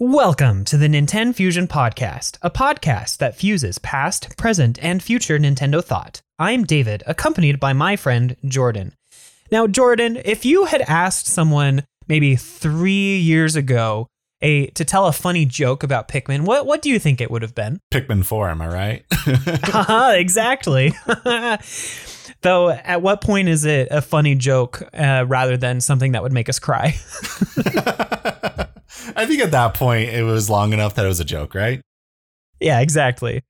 [0.00, 6.20] Welcome to the NintenFusion Podcast, a podcast that fuses past, present, and future Nintendo thought.
[6.38, 8.94] I'm David, accompanied by my friend Jordan.
[9.50, 14.06] Now, Jordan, if you had asked someone maybe three years ago
[14.40, 17.42] a to tell a funny joke about Pikmin, what what do you think it would
[17.42, 17.80] have been?
[17.92, 19.04] Pikmin 4, am I right?
[19.10, 20.92] Haha, exactly.
[22.42, 26.32] Though, at what point is it a funny joke uh, rather than something that would
[26.32, 26.94] make us cry?
[29.16, 31.80] I think at that point it was long enough that it was a joke, right?
[32.60, 33.42] yeah, exactly.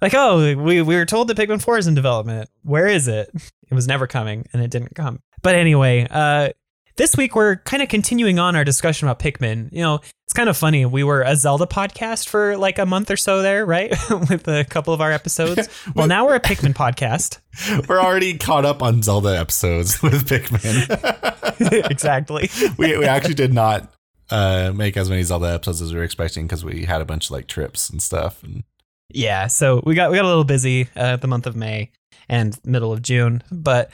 [0.00, 2.48] Like, oh, we, we were told that Pikmin 4 is in development.
[2.62, 3.30] Where is it?
[3.70, 5.20] It was never coming, and it didn't come.
[5.42, 6.50] But anyway, uh,
[6.96, 9.72] this week we're kind of continuing on our discussion about Pikmin.
[9.72, 10.84] You know, it's kind of funny.
[10.84, 13.90] We were a Zelda podcast for like a month or so there, right?
[14.10, 15.68] With a couple of our episodes.
[15.94, 17.38] well, now we're a Pikmin podcast.
[17.88, 21.90] We're already caught up on Zelda episodes with Pikmin.
[21.90, 22.48] exactly.
[22.78, 23.92] we, we actually did not
[24.30, 27.26] uh, make as many Zelda episodes as we were expecting because we had a bunch
[27.26, 28.42] of like trips and stuff.
[28.42, 28.64] And
[29.08, 31.90] Yeah, so we got we got a little busy uh, the month of May
[32.28, 33.90] and middle of June, but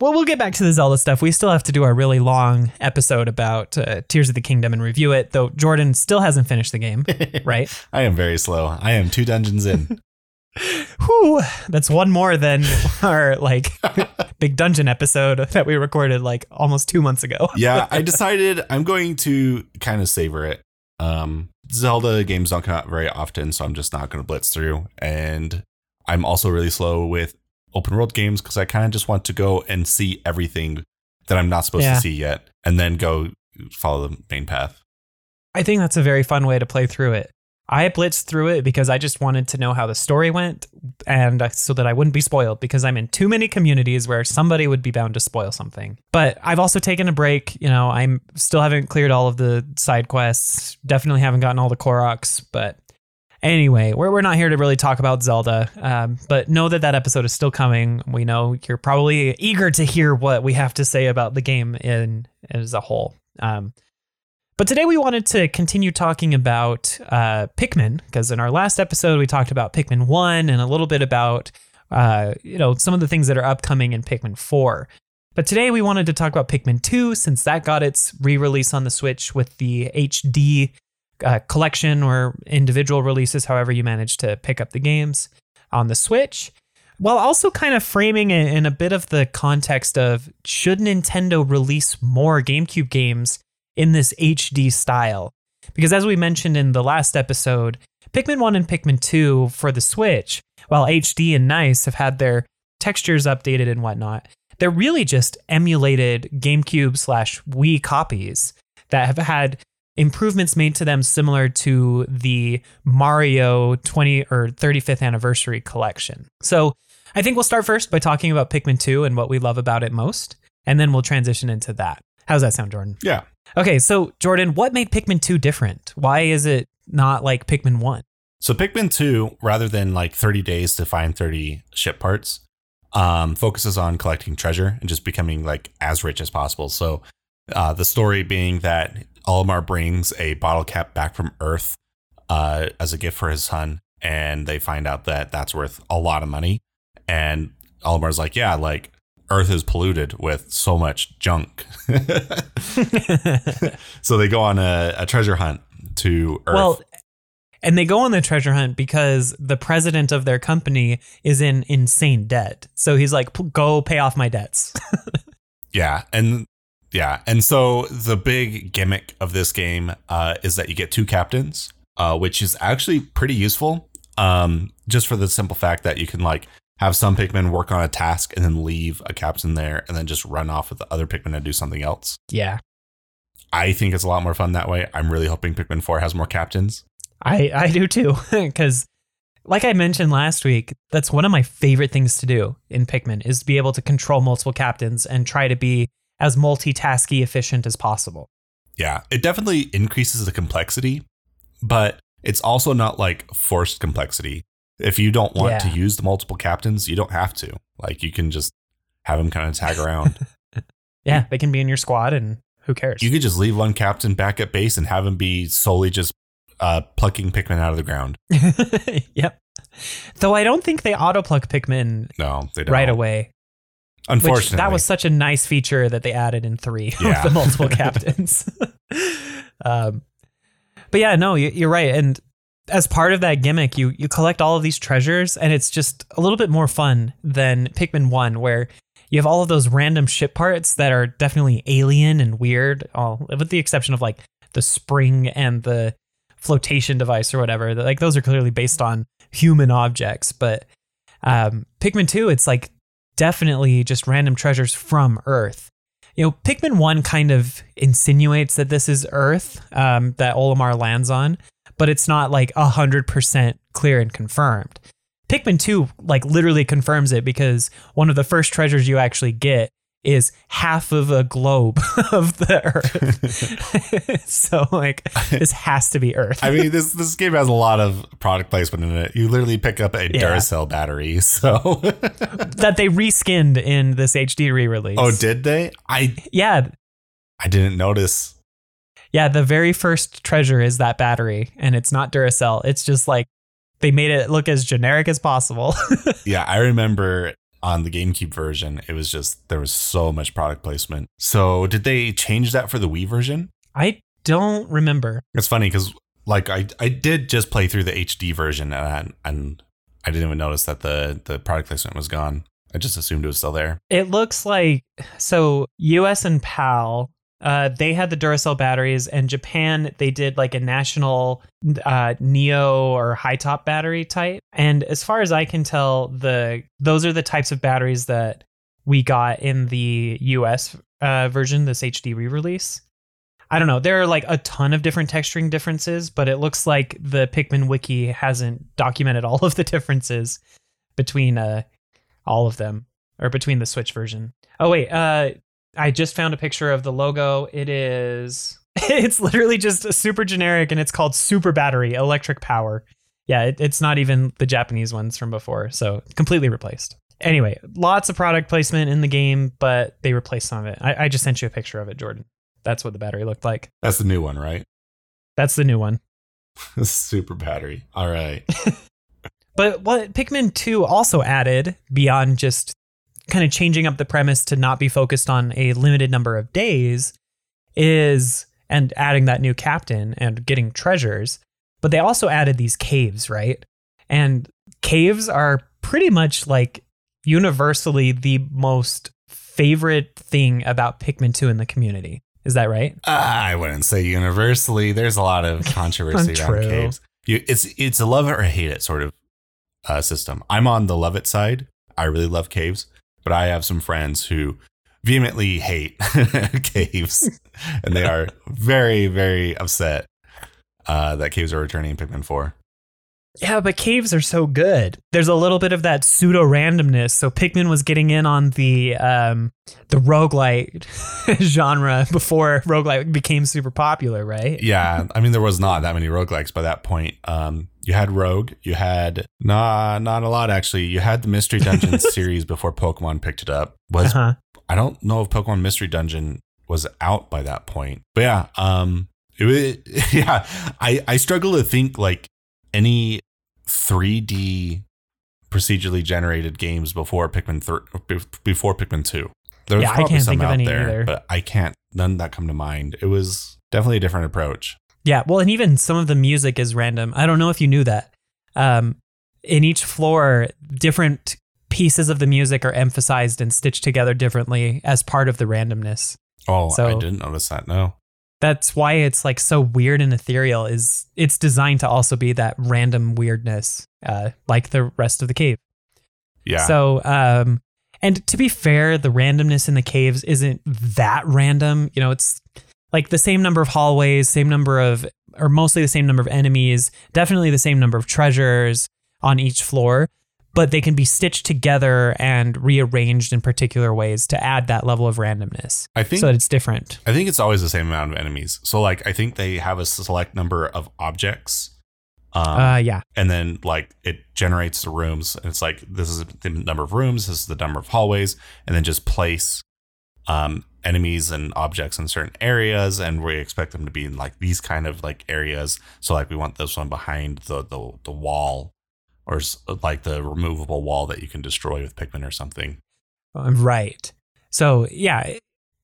[0.00, 1.22] well, we'll get back to the Zelda stuff.
[1.22, 4.72] We still have to do our really long episode about uh, Tears of the Kingdom
[4.72, 7.04] and review it, though Jordan still hasn't finished the game,
[7.44, 7.70] right?
[7.92, 8.76] I am very slow.
[8.80, 10.00] I am two dungeons in.
[10.56, 12.64] Whew, that's one more than
[13.02, 13.72] our like
[14.38, 17.48] big dungeon episode that we recorded like almost two months ago.
[17.56, 20.62] yeah, I decided I'm going to kind of savor it.
[21.00, 24.50] Um, Zelda games don't come out very often, so I'm just not going to blitz
[24.50, 24.86] through.
[24.98, 25.62] And
[26.06, 27.34] I'm also really slow with
[27.74, 30.84] open world games because I kind of just want to go and see everything
[31.26, 31.94] that I'm not supposed Yeah.
[31.94, 33.30] to see yet, and then go
[33.72, 34.80] follow the main path.
[35.54, 37.30] I think that's a very fun way to play through it.
[37.68, 40.66] I blitzed through it because I just wanted to know how the story went
[41.06, 44.22] and uh, so that I wouldn't be spoiled because I'm in too many communities where
[44.22, 45.98] somebody would be bound to spoil something.
[46.12, 47.60] But I've also taken a break.
[47.60, 51.70] You know, I'm still haven't cleared all of the side quests, definitely haven't gotten all
[51.70, 52.44] the Koroks.
[52.52, 52.78] But
[53.42, 55.70] anyway, we're, we're not here to really talk about Zelda.
[55.80, 58.02] Um, but know that that episode is still coming.
[58.06, 61.76] We know you're probably eager to hear what we have to say about the game
[61.76, 63.14] in as a whole.
[63.40, 63.72] Um,
[64.56, 69.18] but today we wanted to continue talking about uh, Pikmin because in our last episode
[69.18, 71.50] we talked about Pikmin One and a little bit about
[71.90, 74.88] uh, you know some of the things that are upcoming in Pikmin Four.
[75.34, 78.84] But today we wanted to talk about Pikmin Two since that got its re-release on
[78.84, 80.72] the Switch with the HD
[81.24, 85.28] uh, collection or individual releases, however you manage to pick up the games
[85.72, 86.52] on the Switch.
[86.98, 91.48] While also kind of framing it in a bit of the context of should Nintendo
[91.48, 93.40] release more GameCube games
[93.76, 95.32] in this HD style.
[95.74, 97.78] Because as we mentioned in the last episode,
[98.12, 102.46] Pikmin 1 and Pikmin 2 for the Switch, while HD and nice have had their
[102.80, 108.52] textures updated and whatnot, they're really just emulated GameCube slash Wii copies
[108.90, 109.58] that have had
[109.96, 116.28] improvements made to them similar to the Mario 20 or 35th anniversary collection.
[116.42, 116.74] So
[117.14, 119.82] I think we'll start first by talking about Pikmin 2 and what we love about
[119.82, 120.36] it most,
[120.66, 122.00] and then we'll transition into that.
[122.26, 122.96] How's that sound, Jordan?
[123.02, 123.22] Yeah.
[123.56, 125.92] Okay, so Jordan, what made Pikmin 2 different?
[125.94, 128.02] Why is it not like Pikmin 1?
[128.40, 132.40] So Pikmin 2, rather than like 30 days to find 30 ship parts,
[132.92, 136.68] um, focuses on collecting treasure and just becoming like as rich as possible.
[136.68, 137.02] So
[137.52, 138.96] uh, the story being that
[139.26, 141.74] Olimar brings a bottle cap back from Earth
[142.28, 145.98] uh, as a gift for his son, and they find out that that's worth a
[145.98, 146.60] lot of money.
[147.08, 147.50] And
[147.84, 148.92] Olimar's like, yeah, like
[149.30, 151.66] Earth is polluted with so much junk.
[154.02, 155.60] so they go on a, a treasure hunt
[155.96, 156.54] to Earth.
[156.54, 156.80] Well,
[157.62, 161.64] and they go on the treasure hunt because the president of their company is in
[161.68, 162.66] insane debt.
[162.74, 164.74] So he's like, go pay off my debts.
[165.74, 166.46] Yeah, and
[166.92, 171.04] yeah, and so the big gimmick of this game uh, is that you get two
[171.04, 173.90] captains, uh, which is actually pretty useful.
[174.16, 176.46] Um, just for the simple fact that you can like
[176.78, 180.06] have some Pikmin work on a task and then leave a captain there, and then
[180.06, 182.16] just run off with the other Pikmin and do something else.
[182.30, 182.58] yeah.
[183.52, 184.88] I think it's a lot more fun that way.
[184.92, 186.84] I'm really hoping Pikmin Four has more captains.
[187.22, 188.16] I, I do too.
[188.32, 188.84] Because,
[189.44, 193.24] like I mentioned last week, that's one of my favorite things to do in Pikmin
[193.24, 195.88] is be able to control multiple captains and try to be
[196.18, 198.26] as multitasky efficient as possible.
[198.76, 201.04] Yeah, it definitely increases the complexity,
[201.62, 204.42] but it's also not like forced complexity.
[204.78, 207.56] If you don't want to use the multiple captains, you don't have to.
[207.80, 208.52] Like you can just
[209.04, 210.18] have them kind of tag around.
[211.06, 213.02] Yeah, they can be in your squad and who cares?
[213.02, 216.14] you could just leave one captain back at base and have him be solely just
[216.60, 218.16] uh, plucking Pikmin out of the ground.
[219.14, 219.38] yep.
[220.20, 222.72] Though I don't think they auto pluck Pikmin No, they don't.
[222.72, 223.32] right away.
[224.08, 227.22] Which Unfortunately, that was such a nice feature that they added in three Yeah.
[227.22, 228.48] with the multiple captains.
[229.64, 230.00] um,
[230.90, 231.94] But yeah, no, you're right.
[231.94, 232.18] And
[232.68, 236.04] as part of that gimmick, you you collect all of these treasures, and it's just
[236.16, 238.68] a little bit more fun than Pikmin One, where
[239.10, 243.26] you have all of those random ship parts that are definitely alien and weird, all
[243.28, 244.18] with the exception of like
[244.54, 245.94] the spring and the
[246.36, 247.74] flotation device or whatever.
[247.74, 250.64] Like those are clearly based on human objects, but
[251.22, 252.70] um, Pikmin Two, it's like
[253.16, 255.68] definitely just random treasures from Earth.
[256.16, 261.10] You know, Pikmin One kind of insinuates that this is Earth um, that Olimar lands
[261.10, 261.38] on,
[261.76, 264.78] but it's not like a hundred percent clear and confirmed.
[265.28, 269.70] Pikmin 2 like literally confirms it because one of the first treasures you actually get
[270.04, 271.78] is half of a globe
[272.12, 274.26] of the earth.
[274.28, 276.40] so like this has to be earth.
[276.44, 279.16] I mean this this game has a lot of product placement in it.
[279.16, 280.20] You literally pick up a Yeah.
[280.36, 281.18] Duracell battery.
[281.20, 284.98] So that they reskinned in this HD re-release.
[285.00, 285.70] Oh, did they?
[285.88, 286.68] I Yeah,
[287.40, 288.33] I didn't notice.
[289.14, 292.64] Yeah, the very first treasure is that battery and it's not Duracell.
[292.64, 293.28] It's just like
[293.78, 295.74] they made it look as generic as possible.
[296.26, 300.62] Yeah, I remember on the GameCube version, it was just there was so much product
[300.62, 301.06] placement.
[301.18, 303.50] So did they change that for the Wii version?
[303.74, 305.22] I don't remember.
[305.34, 305.94] It's funny because
[306.26, 309.62] like I I did just play through the HD version and and
[310.04, 312.44] I didn't even notice that the the product placement was gone.
[312.74, 313.78] I just assumed it was still there.
[313.90, 314.82] It looks like
[315.18, 317.10] so US and PAL
[317.44, 321.42] uh, they had the Duracell batteries, and Japan they did like a national
[321.84, 324.40] uh, Neo or high top battery type.
[324.54, 328.44] And as far as I can tell, the those are the types of batteries that
[328.86, 332.80] we got in the US uh, version, this HD re-release.
[333.50, 333.78] I don't know.
[333.78, 337.68] There are like a ton of different texturing differences, but it looks like the Pikmin
[337.68, 340.38] wiki hasn't documented all of the differences
[340.96, 341.62] between uh,
[342.26, 342.86] all of them
[343.18, 344.32] or between the Switch version.
[344.58, 345.32] Oh wait, uh
[345.76, 347.46] I just found a picture of the logo.
[347.52, 352.84] It is it's literally just a super generic and it's called Super Battery Electric Power.
[353.26, 356.96] Yeah, it, it's not even the Japanese ones from before, so completely replaced.
[357.20, 360.78] Anyway, lots of product placement in the game, but they replaced some of it.
[360.80, 362.24] I, I just sent you a picture of it, Jordan.
[362.64, 363.70] That's what the battery looked like.
[363.82, 364.64] That's the new one, right?
[365.36, 366.00] That's the new one.
[366.82, 367.84] Super battery.
[367.94, 368.44] All right.
[369.56, 372.74] But what Pikmin 2 also added, beyond just
[373.28, 376.52] kind of changing up the premise to not be focused on a limited number of
[376.52, 377.12] days,
[377.76, 381.38] is and adding that new captain and getting treasures.
[381.80, 383.64] But they also added these caves, right?
[384.08, 384.48] And
[384.82, 386.84] caves are pretty much like
[387.24, 392.22] universally the most favorite thing about Pikmin 2 in the community.
[392.44, 392.96] Is that right?
[393.04, 394.92] I wouldn't say universally.
[394.92, 397.00] There's a lot of controversy around caves.
[397.26, 399.12] You, it's it's a love it or hate it sort of
[399.88, 400.42] uh, system.
[400.50, 401.66] I'm on the love it side.
[401.96, 402.86] I really love caves,
[403.24, 404.56] but I have some friends who
[405.02, 405.98] vehemently hate
[406.62, 407.40] caves,
[407.82, 410.06] and they are very very upset
[410.86, 412.54] uh, that caves are returning in Pikmin Four.
[413.40, 414.98] Yeah, but caves are so good.
[415.10, 417.10] There's a little bit of that pseudo randomness.
[417.10, 419.52] So Pikmin was getting in on the um
[419.88, 420.84] the roguelite
[421.42, 424.62] genre before roguelite became super popular, right?
[424.62, 427.16] Yeah, I mean there was not that many roguelikes by that point.
[427.24, 430.84] Um, you had Rogue, you had nah, not a lot actually.
[430.86, 433.74] You had the Mystery Dungeon series before Pokemon picked it up.
[433.90, 434.34] Was Uh-huh.
[434.68, 438.02] I don't know if Pokemon Mystery Dungeon was out by that point.
[438.14, 440.46] But yeah, um it was yeah,
[440.80, 442.26] I I struggle to think like
[442.72, 443.20] any
[443.68, 444.82] 3D
[445.50, 447.84] procedurally generated games before Pikmin thir-
[448.44, 449.30] before Pikmin 2.
[449.66, 451.04] There's Yeah, I probably can't some think of out any there, either.
[451.04, 452.96] but I can't none that come to mind.
[453.00, 454.76] It was definitely a different approach.
[455.04, 457.12] Yeah, well, and even some of the music is random.
[457.14, 458.14] I don't know if you knew that.
[458.56, 458.96] Um,
[459.42, 461.36] in each floor, different
[461.68, 466.16] pieces of the music are emphasized and stitched together differently as part of the randomness.
[466.48, 467.68] Oh, so I didn't notice that.
[467.68, 467.94] No.
[468.40, 470.66] That's why it's like so weird and ethereal.
[470.66, 475.34] Is it's designed to also be that random weirdness, uh, like the rest of the
[475.34, 475.58] cave.
[476.44, 476.66] Yeah.
[476.66, 477.60] So, um,
[478.02, 481.90] and to be fair, the randomness in the caves isn't that random.
[481.94, 482.38] You know, it's
[482.94, 485.04] like the same number of hallways, same number of,
[485.36, 488.88] or mostly the same number of enemies, definitely the same number of treasures
[489.20, 490.08] on each floor,
[490.54, 495.08] but they can be stitched together and rearranged in particular ways to add that level
[495.08, 497.00] of randomness I think so that it's different.
[497.04, 498.60] I think it's always the same amount of enemies.
[498.62, 501.70] So like I think they have a select number of objects.
[502.32, 503.00] Um, uh, yeah.
[503.16, 506.92] and then like it generates the rooms and it's like this is the number of
[506.92, 508.34] rooms this is the number of hallways
[508.66, 509.62] and then just place
[510.28, 514.38] um enemies and objects in certain areas and we expect them to be in like
[514.38, 518.12] these kind of like areas so like we want this one behind the the, the
[518.12, 518.72] wall
[519.26, 519.40] or
[519.82, 522.76] like the removable wall that you can destroy with pikmin or something
[523.34, 524.12] Um, Right.
[524.50, 525.34] So yeah,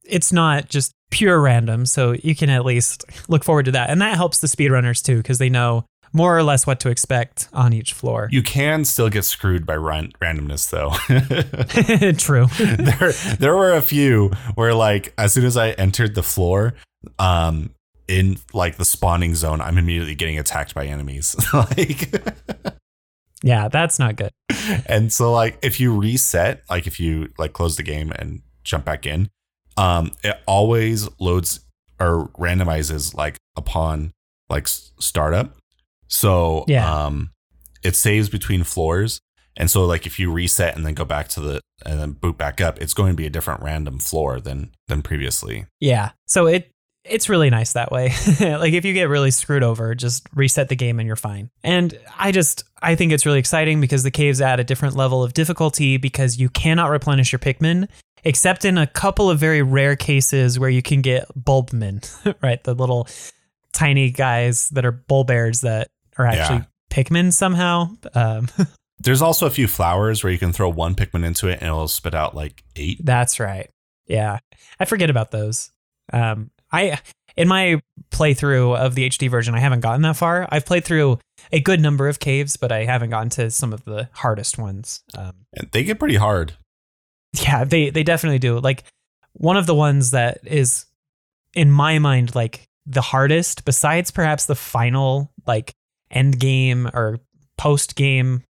[0.04, 3.90] it's not just pure random, so you can at least look forward to that.
[3.90, 7.48] And that helps the speedrunners too, because they know more or less what to expect
[7.52, 8.28] on each floor.
[8.30, 10.90] You can still get screwed by randomness, though.
[12.18, 12.46] True.
[12.58, 16.74] there, there were a few where, like, as soon as I entered the floor,
[17.18, 17.70] um,
[18.08, 21.36] in like the spawning zone, I'm immediately getting attacked by enemies.
[21.54, 22.12] like,
[23.42, 24.32] yeah, that's not good.
[24.86, 28.84] and so, like, if you reset, like, if you like close the game and jump
[28.84, 29.30] back in,
[29.76, 31.60] um, it always loads
[32.00, 34.12] or randomizes like upon
[34.48, 35.56] like startup.
[36.10, 37.06] So Yeah.
[37.06, 37.30] um,
[37.82, 39.20] it saves between floors,
[39.56, 42.36] and so like if you reset and then go back to the and then boot
[42.36, 45.66] back up, it's going to be a different random floor than than previously.
[45.80, 46.10] Yeah.
[46.26, 46.70] So it
[47.04, 48.12] it's really nice that way.
[48.40, 51.48] like if you get really screwed over, just reset the game and you're fine.
[51.64, 55.22] And I just I think it's really exciting because the caves add a different level
[55.22, 57.88] of difficulty because you cannot replenish your Pikmin
[58.24, 62.04] except in a couple of very rare cases where you can get Bulbmin,
[62.42, 62.62] right?
[62.64, 63.08] The little
[63.72, 65.88] tiny guys that are Bulborbs that
[66.20, 66.64] are actually Yeah.
[66.90, 67.90] Pikmin somehow.
[68.14, 68.48] Um,
[68.98, 71.88] There's also a few flowers where you can throw one Pikmin into it and it'll
[71.88, 72.98] spit out like eight.
[73.04, 73.70] That's right.
[74.06, 74.38] Yeah.
[74.78, 75.70] I forget about those.
[76.12, 76.98] Um I
[77.36, 80.46] in my playthrough of the HD version, I haven't gotten that far.
[80.50, 81.18] I've played through
[81.52, 85.02] a good number of caves, but I haven't gotten to some of the hardest ones.
[85.16, 86.52] Um And they get pretty hard.
[87.40, 88.58] yeah, they they definitely do.
[88.58, 88.84] Like
[89.32, 90.86] one of the ones that is
[91.54, 95.72] in my mind like the hardest besides perhaps the final like
[96.10, 97.18] end game or
[97.58, 98.42] post game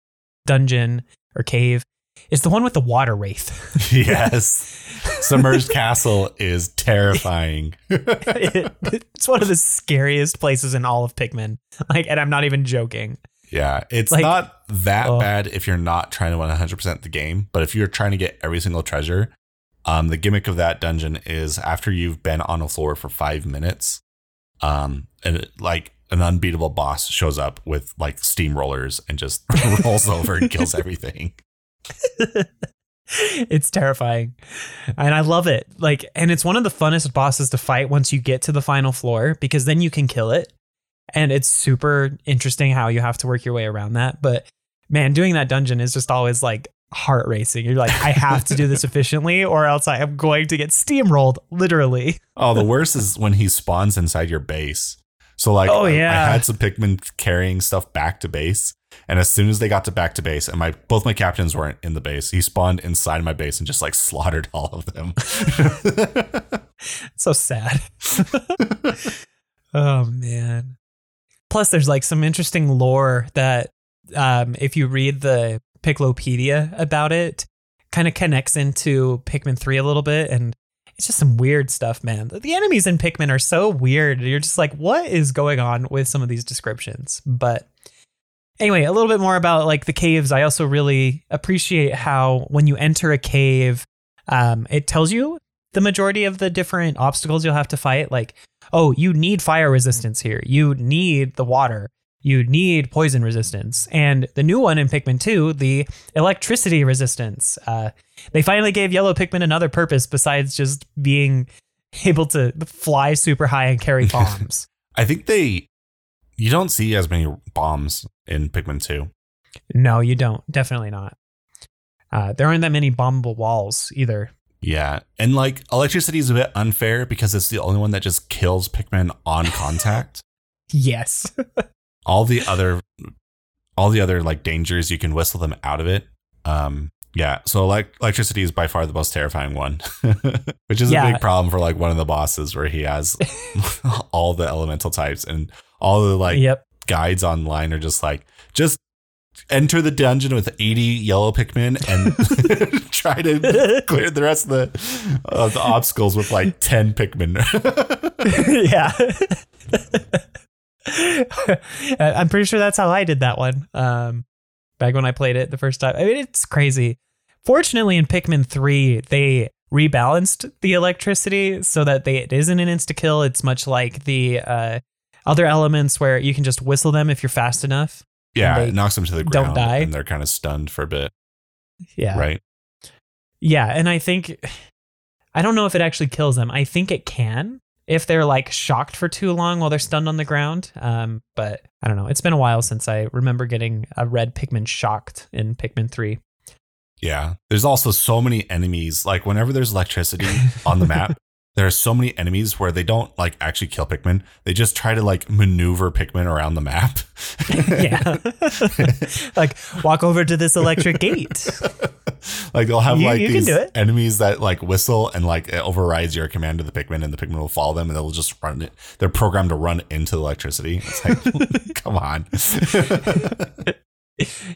[0.46, 1.02] dungeon
[1.36, 1.82] or cave
[2.30, 3.90] is the one with the water wraith.
[3.92, 4.76] yes.
[5.20, 7.74] Submerged Castle is terrifying.
[7.88, 8.72] it,
[9.14, 11.58] it's one of the scariest places in all of Pikmin.
[11.88, 13.18] Like, and I'm not even joking.
[13.50, 15.18] Yeah, it's Like- not that Oh.
[15.18, 18.16] bad if you're not trying to win 100% the game, but if you're trying to
[18.16, 19.30] get every single treasure,
[19.86, 23.46] um, the gimmick of that dungeon is after you've been on a floor for five
[23.46, 24.02] minutes,
[24.60, 29.44] um, and it, like an unbeatable boss shows up with like steamrollers and just
[29.84, 31.34] rolls over and kills everything.
[33.08, 34.34] it's terrifying,
[34.96, 35.66] and I love it.
[35.78, 38.62] Like, and it's one of the funnest bosses to fight once you get to the
[38.62, 40.52] final floor because then you can kill it,
[41.14, 44.20] and it's super interesting how you have to work your way around that.
[44.22, 44.46] But
[44.88, 47.64] man, doing that dungeon is just always like heart racing.
[47.64, 50.70] You're like, I have to do this efficiently, or else I am going to get
[50.70, 52.18] steamrolled, literally.
[52.36, 54.96] Oh, the worst is when he spawns inside your base.
[55.40, 56.28] So like, Oh, I- yeah.
[56.28, 58.74] I had some Pikmin carrying stuff back to base,
[59.08, 61.56] and as soon as they got to back to base, and my both my captains
[61.56, 64.84] weren't in the base, he spawned inside my base and just like slaughtered all of
[64.92, 65.14] them.
[67.16, 67.80] so sad.
[69.74, 70.76] oh man.
[71.48, 73.70] Plus there's like some interesting lore that
[74.14, 77.46] um if you read the Piklopedia about it
[77.92, 80.54] kind of connects into Pikmin 3 a little bit and
[81.00, 82.28] it's just some weird stuff, man.
[82.28, 84.20] The enemies in Pikmin are so weird.
[84.20, 87.22] You're just like what is going on with some of these descriptions?
[87.24, 87.66] But
[88.58, 90.30] anyway, a little bit more about like the caves.
[90.30, 93.86] I also really appreciate how when you enter a cave
[94.28, 95.38] um, it tells you
[95.72, 98.12] the majority of the different obstacles you'll have to fight.
[98.12, 98.34] Like,
[98.70, 100.42] oh, you need fire resistance here.
[100.44, 101.88] You need the water.
[102.22, 103.88] You need poison resistance.
[103.90, 107.58] And the new one in Pikmin 2, the electricity resistance.
[107.66, 107.90] Uh,
[108.32, 111.48] they finally gave yellow Pikmin another purpose besides just being
[112.04, 114.66] able to fly super high and carry bombs.
[114.96, 115.66] I think they
[116.36, 119.08] you don't see as many bombs in Pikmin 2.
[119.74, 120.42] no, you don't.
[120.50, 121.16] Definitely not.
[122.12, 124.30] Uh, there aren't that many bombable walls either.
[124.62, 125.00] Yeah.
[125.18, 128.68] And like electricity is a bit unfair because it's the only one that just kills
[128.68, 130.20] Pikmin on contact.
[130.72, 131.30] Yes.
[132.06, 132.80] All the other
[133.76, 136.06] all the other like dangers you can whistle them out of it.
[136.44, 139.80] Um yeah, so like electricity is by far the most terrifying one,
[140.68, 143.16] which is a big problem for like one of the bosses where he has
[144.12, 146.64] all the elemental types and all the like yep.
[146.86, 148.78] guides online are just like just
[149.48, 155.20] enter the dungeon with 80 yellow Pikmin and try to clear the rest of the
[155.24, 157.36] of the obstacles with like 10 Pikmin.
[158.70, 158.92] yeah.
[161.98, 163.68] I'm pretty sure that's how I did that one.
[163.74, 164.24] Um,
[164.78, 165.94] back when I played it the first time.
[165.96, 166.98] I mean, it's crazy.
[167.44, 172.94] Fortunately, in Pikmin 3, they rebalanced the electricity so that they it isn't an insta
[172.94, 173.22] kill.
[173.22, 174.80] It's much like the uh,
[175.26, 178.02] other elements where you can just whistle them if you're fast enough.
[178.34, 179.46] yeah, it knocks them to the ground.
[179.48, 179.78] don't die.
[179.78, 181.12] and they're kind of stunned for a bit,
[181.96, 182.18] Yeah.
[182.18, 182.40] right?
[183.40, 184.36] Yeah, and I think
[185.34, 186.50] I don't know if it actually kills them.
[186.50, 187.60] I think it can
[187.90, 190.70] if they're like shocked for too long while they're stunned on the ground.
[190.76, 192.06] Um, but I don't know.
[192.06, 196.20] It's been a while since I remember getting a red Pikmin shocked in Pikmin 3.
[197.02, 197.34] Yeah.
[197.48, 199.04] There's also so many enemies.
[199.04, 200.28] Like whenever there's electricity
[200.66, 201.18] on the map,
[201.60, 204.22] there are so many enemies where they don't like actually kill Pikmin.
[204.44, 207.00] They just try to like maneuver Pikmin around the map.
[207.68, 208.16] yeah.
[209.36, 211.46] like walk over to this electric gate.
[212.54, 216.16] like they'll have You- like you these enemies that like whistle and like it overrides
[216.16, 218.62] your command to the Pikmin and the Pikmin will follow them and they'll just run
[218.62, 218.72] it.
[218.98, 220.78] They're programmed to run into the electricity.
[220.82, 222.24] It's like, come on.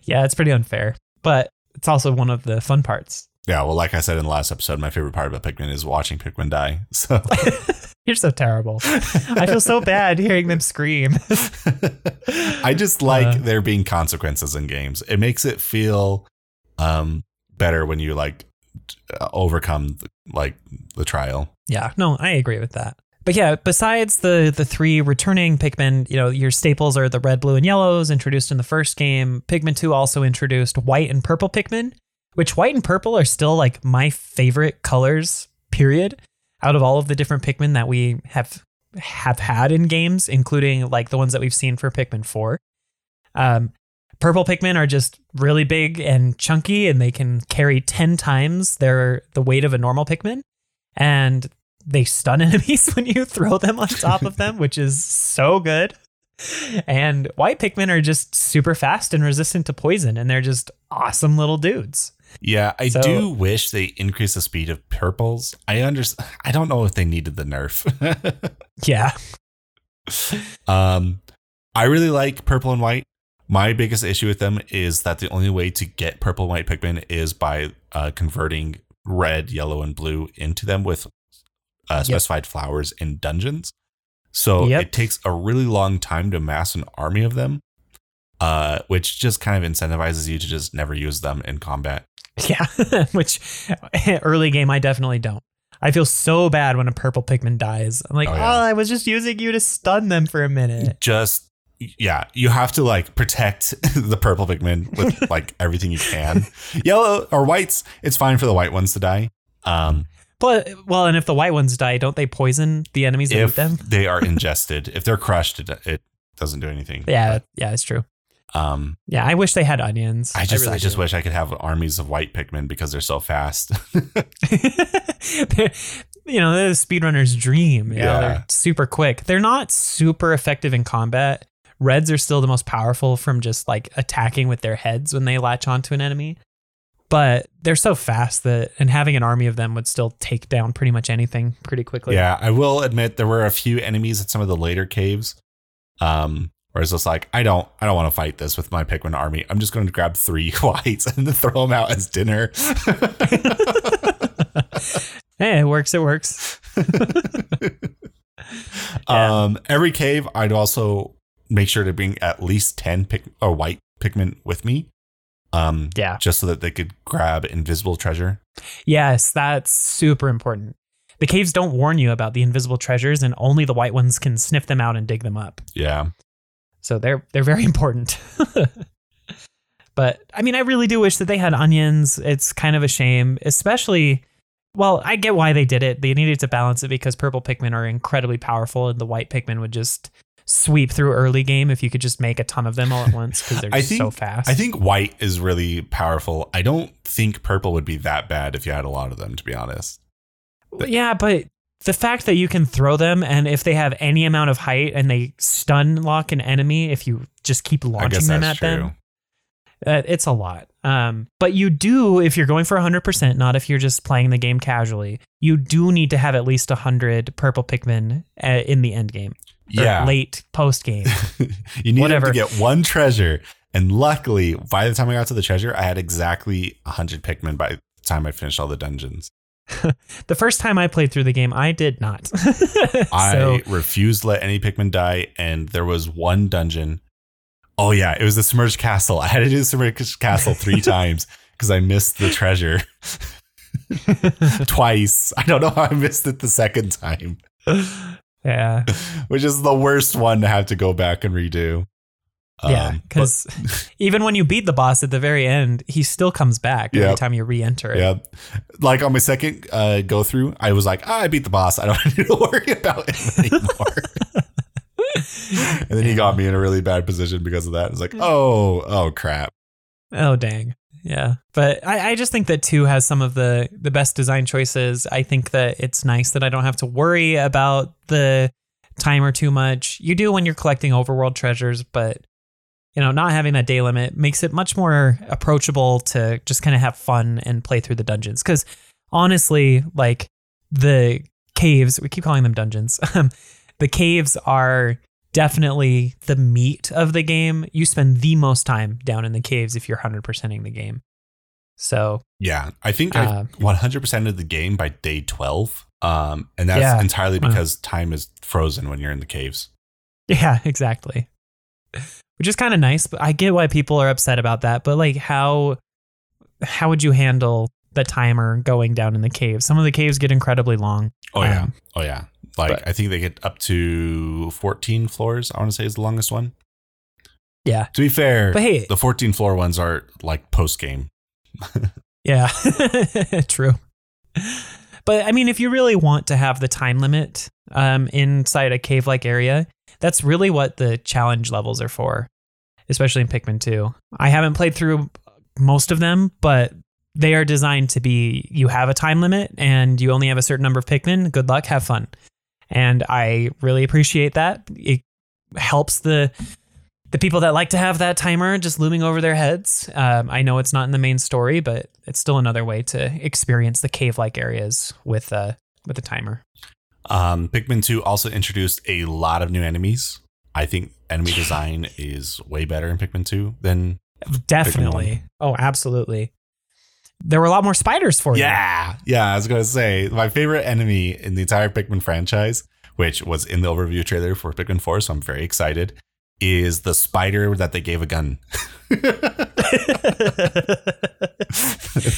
[0.04, 3.28] Yeah, it's pretty unfair, but it's also one of the fun parts.
[3.48, 5.84] Yeah, well, like I said in the last episode, my favorite part about Pikmin is
[5.84, 6.80] watching Pikmin die.
[6.92, 7.20] So
[8.06, 8.80] You're so terrible.
[8.84, 11.14] I feel so bad hearing them scream.
[12.62, 13.38] I just like Uh.
[13.38, 15.02] there being consequences in games.
[15.08, 16.26] It makes it feel
[16.78, 17.22] um
[17.56, 18.44] better when you like
[19.18, 19.96] uh, overcome
[20.32, 20.56] like
[20.96, 21.48] the trial.
[21.68, 22.98] Yeah, no, I agree with that.
[23.24, 27.40] But yeah, besides the the three returning Pikmin, you know, your staples are the red,
[27.40, 29.42] blue, and yellows introduced in the first game.
[29.48, 31.94] Pikmin 2 also introduced white and purple Pikmin,
[32.35, 36.21] which white and purple are still like my favorite colors, period,
[36.62, 38.62] out of all of the different Pikmin that we have
[38.97, 42.59] have had in games, including like the ones that we've seen for Pikmin 4.
[43.35, 43.73] Um
[44.21, 49.23] purple Pikmin are just really big and chunky and they can carry 10 times their
[49.35, 50.41] the weight of a normal Pikmin.
[50.97, 51.49] And
[51.87, 55.95] they stun enemies when you throw them on top of them, which is so good.
[56.87, 61.37] And white Pikmin are just super fast and resistant to poison, and they're just awesome
[61.37, 62.12] little dudes.
[62.41, 65.55] Yeah, I So- do wish they increase the speed of purples.
[65.69, 66.29] I understand.
[66.45, 67.85] I don't know if they needed the nerf.
[68.87, 69.12] Yeah.
[70.67, 71.21] um,
[71.75, 73.05] I really like purple and white.
[73.49, 76.67] My biggest issue with them is that the only way to get purple and white
[76.67, 81.07] Pikmin is by uh, converting red, yellow, and blue into them with
[81.91, 83.71] uh, specified flowers in dungeons.
[84.33, 84.83] So Yep.
[84.83, 87.61] it takes a really long time to mass an army of them,
[88.41, 92.05] uh, which just kind of incentivizes you to just never use them in combat.
[92.49, 92.67] Yeah.
[93.12, 93.38] which
[94.23, 95.43] early game, I definitely don't.
[95.81, 98.03] I feel so bad when a purple Pikmin dies.
[98.11, 98.37] I'm like, Oh, oh.
[98.37, 101.00] I was just using you to stun them for a minute.
[101.00, 101.49] just
[101.79, 106.44] yeah, you have to like protect the purple Pikmin with like everything you can.
[106.85, 109.31] Yellow or whites, it's fine for the white ones to die.
[109.64, 110.07] Um,
[110.40, 113.55] But, well, and if the white ones die, don't they poison the enemies that eat
[113.55, 113.79] them?
[113.87, 116.03] they are ingested, if they're crushed, it, it
[116.37, 117.05] doesn't do anything.
[117.07, 117.38] Yeah.
[117.57, 118.05] Yeah, it's true.
[118.55, 119.25] But, um, Yeah.
[119.25, 120.33] I wish they had onions.
[120.35, 121.01] I just I, really just do.
[121.01, 123.73] wish I could have armies of white Pikmin because they're so fast.
[123.93, 125.73] They're-
[126.27, 127.93] you know, they're the speedrunner's dream.
[127.93, 128.21] You know, Yeah.
[128.21, 129.25] they're super quick.
[129.25, 131.45] They're not super effective in combat.
[131.81, 135.37] Reds are still the most powerful from just like attacking with their heads when they
[135.37, 136.38] latch onto an enemy.
[137.11, 140.73] But they're so fast that, and having an army of them would still take down
[140.73, 142.14] pretty much anything pretty quickly.
[142.14, 145.35] yeah, I will admit there were a few enemies at some of the later caves.
[146.01, 148.82] Um, where it's just like I don't I don't want to fight this with my
[148.84, 149.44] Pikmin army.
[149.48, 152.50] I'm just going to grab three whites and throw them out as dinner.
[155.37, 155.92] Hey, it works.
[155.94, 156.60] It works.
[156.76, 157.78] Yeah.
[159.08, 161.14] Um, every cave, I'd also
[161.50, 164.88] make sure to bring at least ten pick or white Pikmin with me.
[165.52, 166.18] Um, Yeah.
[166.18, 168.40] just so that they could grab invisible treasure.
[168.87, 170.76] Yes, that's super important.
[171.18, 174.37] The caves don't warn you about the invisible treasures, and only the white ones can
[174.38, 175.60] sniff them out and dig them up.
[175.74, 176.10] Yeah,
[176.85, 178.18] So they're they're very important.
[179.94, 182.18] but I mean, I really do wish that they had onions.
[182.18, 184.23] It's kind of a shame, especially.
[184.77, 186.03] Well, I get why they did it.
[186.03, 189.61] They needed to balance it because purple Pikmin are incredibly powerful, and the white Pikmin
[189.61, 190.11] would just
[190.47, 193.14] sweep through early game if you could just make a ton of them all at
[193.14, 194.49] once because they're just think- so fast.
[194.51, 196.51] I think white is really powerful.
[196.53, 199.37] I don't think purple would be that bad if you had a lot of them.
[199.37, 200.01] To be honest,
[200.87, 201.44] Yeah, but
[201.85, 204.92] the fact that you can throw them and if they have any amount of height
[204.94, 208.68] and they stun lock an enemy if you just keep launching them at true.
[208.68, 208.97] them,
[209.87, 210.68] uh, it's a lot.
[210.83, 214.38] Um, but you do if you're going for 100%, not if you're just playing the
[214.38, 215.20] game casually.
[215.40, 219.35] You do need to have at least 100 purple Pikmin uh, in the end game.
[219.68, 221.07] Yeah, late post game.
[221.85, 223.40] you need to get one treasure,
[223.73, 227.57] and luckily, by the time I got to the treasure, I had exactly hundred Pikmin
[227.57, 229.31] by the time I finished all the dungeons.
[230.27, 232.31] the first time I played through the game, I did not.
[233.12, 237.00] I refused to let any Pikmin die, and there was one dungeon.
[237.79, 239.20] Oh yeah, it was the submerged castle.
[239.20, 242.81] I had to do the submerged castle three times because I missed the treasure
[244.66, 245.33] twice.
[245.37, 247.38] I don't know how I missed it the second time,
[248.44, 248.85] yeah.
[249.29, 251.87] which is the worst one to have to go back and redo.
[252.62, 253.47] Yeah, Um, because
[253.99, 257.17] even when you beat the boss at the very end, he still comes back every
[257.17, 257.99] time you re-enter it.
[257.99, 258.14] yeah,
[258.81, 261.79] like on my second uh, go through, I was like, ah, I beat the boss.
[261.79, 263.95] I don't need to worry about it anymore.
[265.81, 267.90] and then he got me in a really bad position because of that.
[267.90, 269.53] It's like, oh, oh crap.
[270.12, 270.75] Oh dang.
[271.03, 271.35] Yeah.
[271.53, 275.07] But I, I just think that two has some of the the best design choices.
[275.07, 278.51] I think that it's nice that I don't have to worry about the
[278.99, 279.99] timer too much.
[280.01, 282.27] You do when you're collecting overworld treasures, but
[282.94, 286.74] you know, not having that day limit makes it much more approachable to just kind
[286.74, 288.42] of have fun and play through the dungeons.
[288.42, 288.64] Because
[289.12, 290.26] honestly, like
[290.70, 291.20] the
[291.54, 293.00] caves, we keep calling them dungeons.
[293.14, 293.30] Um,
[293.80, 295.00] the caves are
[295.33, 297.64] definitely the meat of the game.
[297.72, 301.02] You spend the most time down in the caves if you're 100%ing the game.
[301.76, 305.87] So, Yeah, I think Uh, I 100% of the game by day 12.
[306.02, 307.00] Um, and that's Yeah.
[307.00, 307.48] entirely Wow.
[307.48, 309.70] because time is frozen when you're in the caves.
[310.28, 311.28] yeah, exactly.
[312.38, 314.83] Which is kind of nice, but I get why people are upset about that.
[314.85, 315.77] But like, how
[316.62, 319.62] how would you handle the timer going down in the cave?
[319.62, 321.12] Some of the caves get incredibly long.
[321.35, 321.62] Oh yeah.
[321.62, 322.25] Um, oh yeah.
[322.59, 325.53] Like but- I think they get up to 14 floors.
[325.53, 326.53] I want to say is the longest one.
[327.64, 331.09] Yeah, To be fair, but hey, the 14 floor ones are like post game.
[332.25, 332.49] Yeah,
[333.49, 333.75] true.
[335.05, 338.79] But I mean, if you really want to have the time limit um, inside a
[338.79, 339.66] cave like area,
[340.05, 342.29] that's really what the challenge levels are for,
[342.90, 343.95] especially in Pikmin 2.
[344.14, 345.09] I haven't played through
[345.59, 346.75] most of them, but
[347.14, 350.43] they are designed to be you have a time limit and you only have a
[350.43, 351.33] certain number of Pikmin.
[351.33, 352.09] Good luck, have fun.
[352.69, 354.69] And I really appreciate that.
[354.77, 355.01] It
[355.57, 356.31] helps the
[357.11, 359.88] the people that like to have that timer just looming over their heads.
[359.95, 363.25] Um, I know it's not in the main story, but it's still another way to
[363.25, 365.53] experience the cave-like areas with uh
[365.87, 366.43] with a timer.
[367.11, 370.21] Um, Pikmin 2 also introduced a lot of new enemies.
[370.55, 373.99] I think enemy design is way better in Pikmin 2 than
[374.47, 375.23] Definitely.
[375.40, 376.33] Oh, absolutely.
[377.23, 378.43] There were a lot more spiders for you.
[378.43, 379.33] Yeah, yeah.
[379.33, 382.64] I was gonna say my favorite enemy in the entire Pikmin franchise,
[382.97, 385.95] which was in the overview trailer for Pikmin 4, so I'm very excited,
[386.40, 388.38] is the spider that they gave a gun.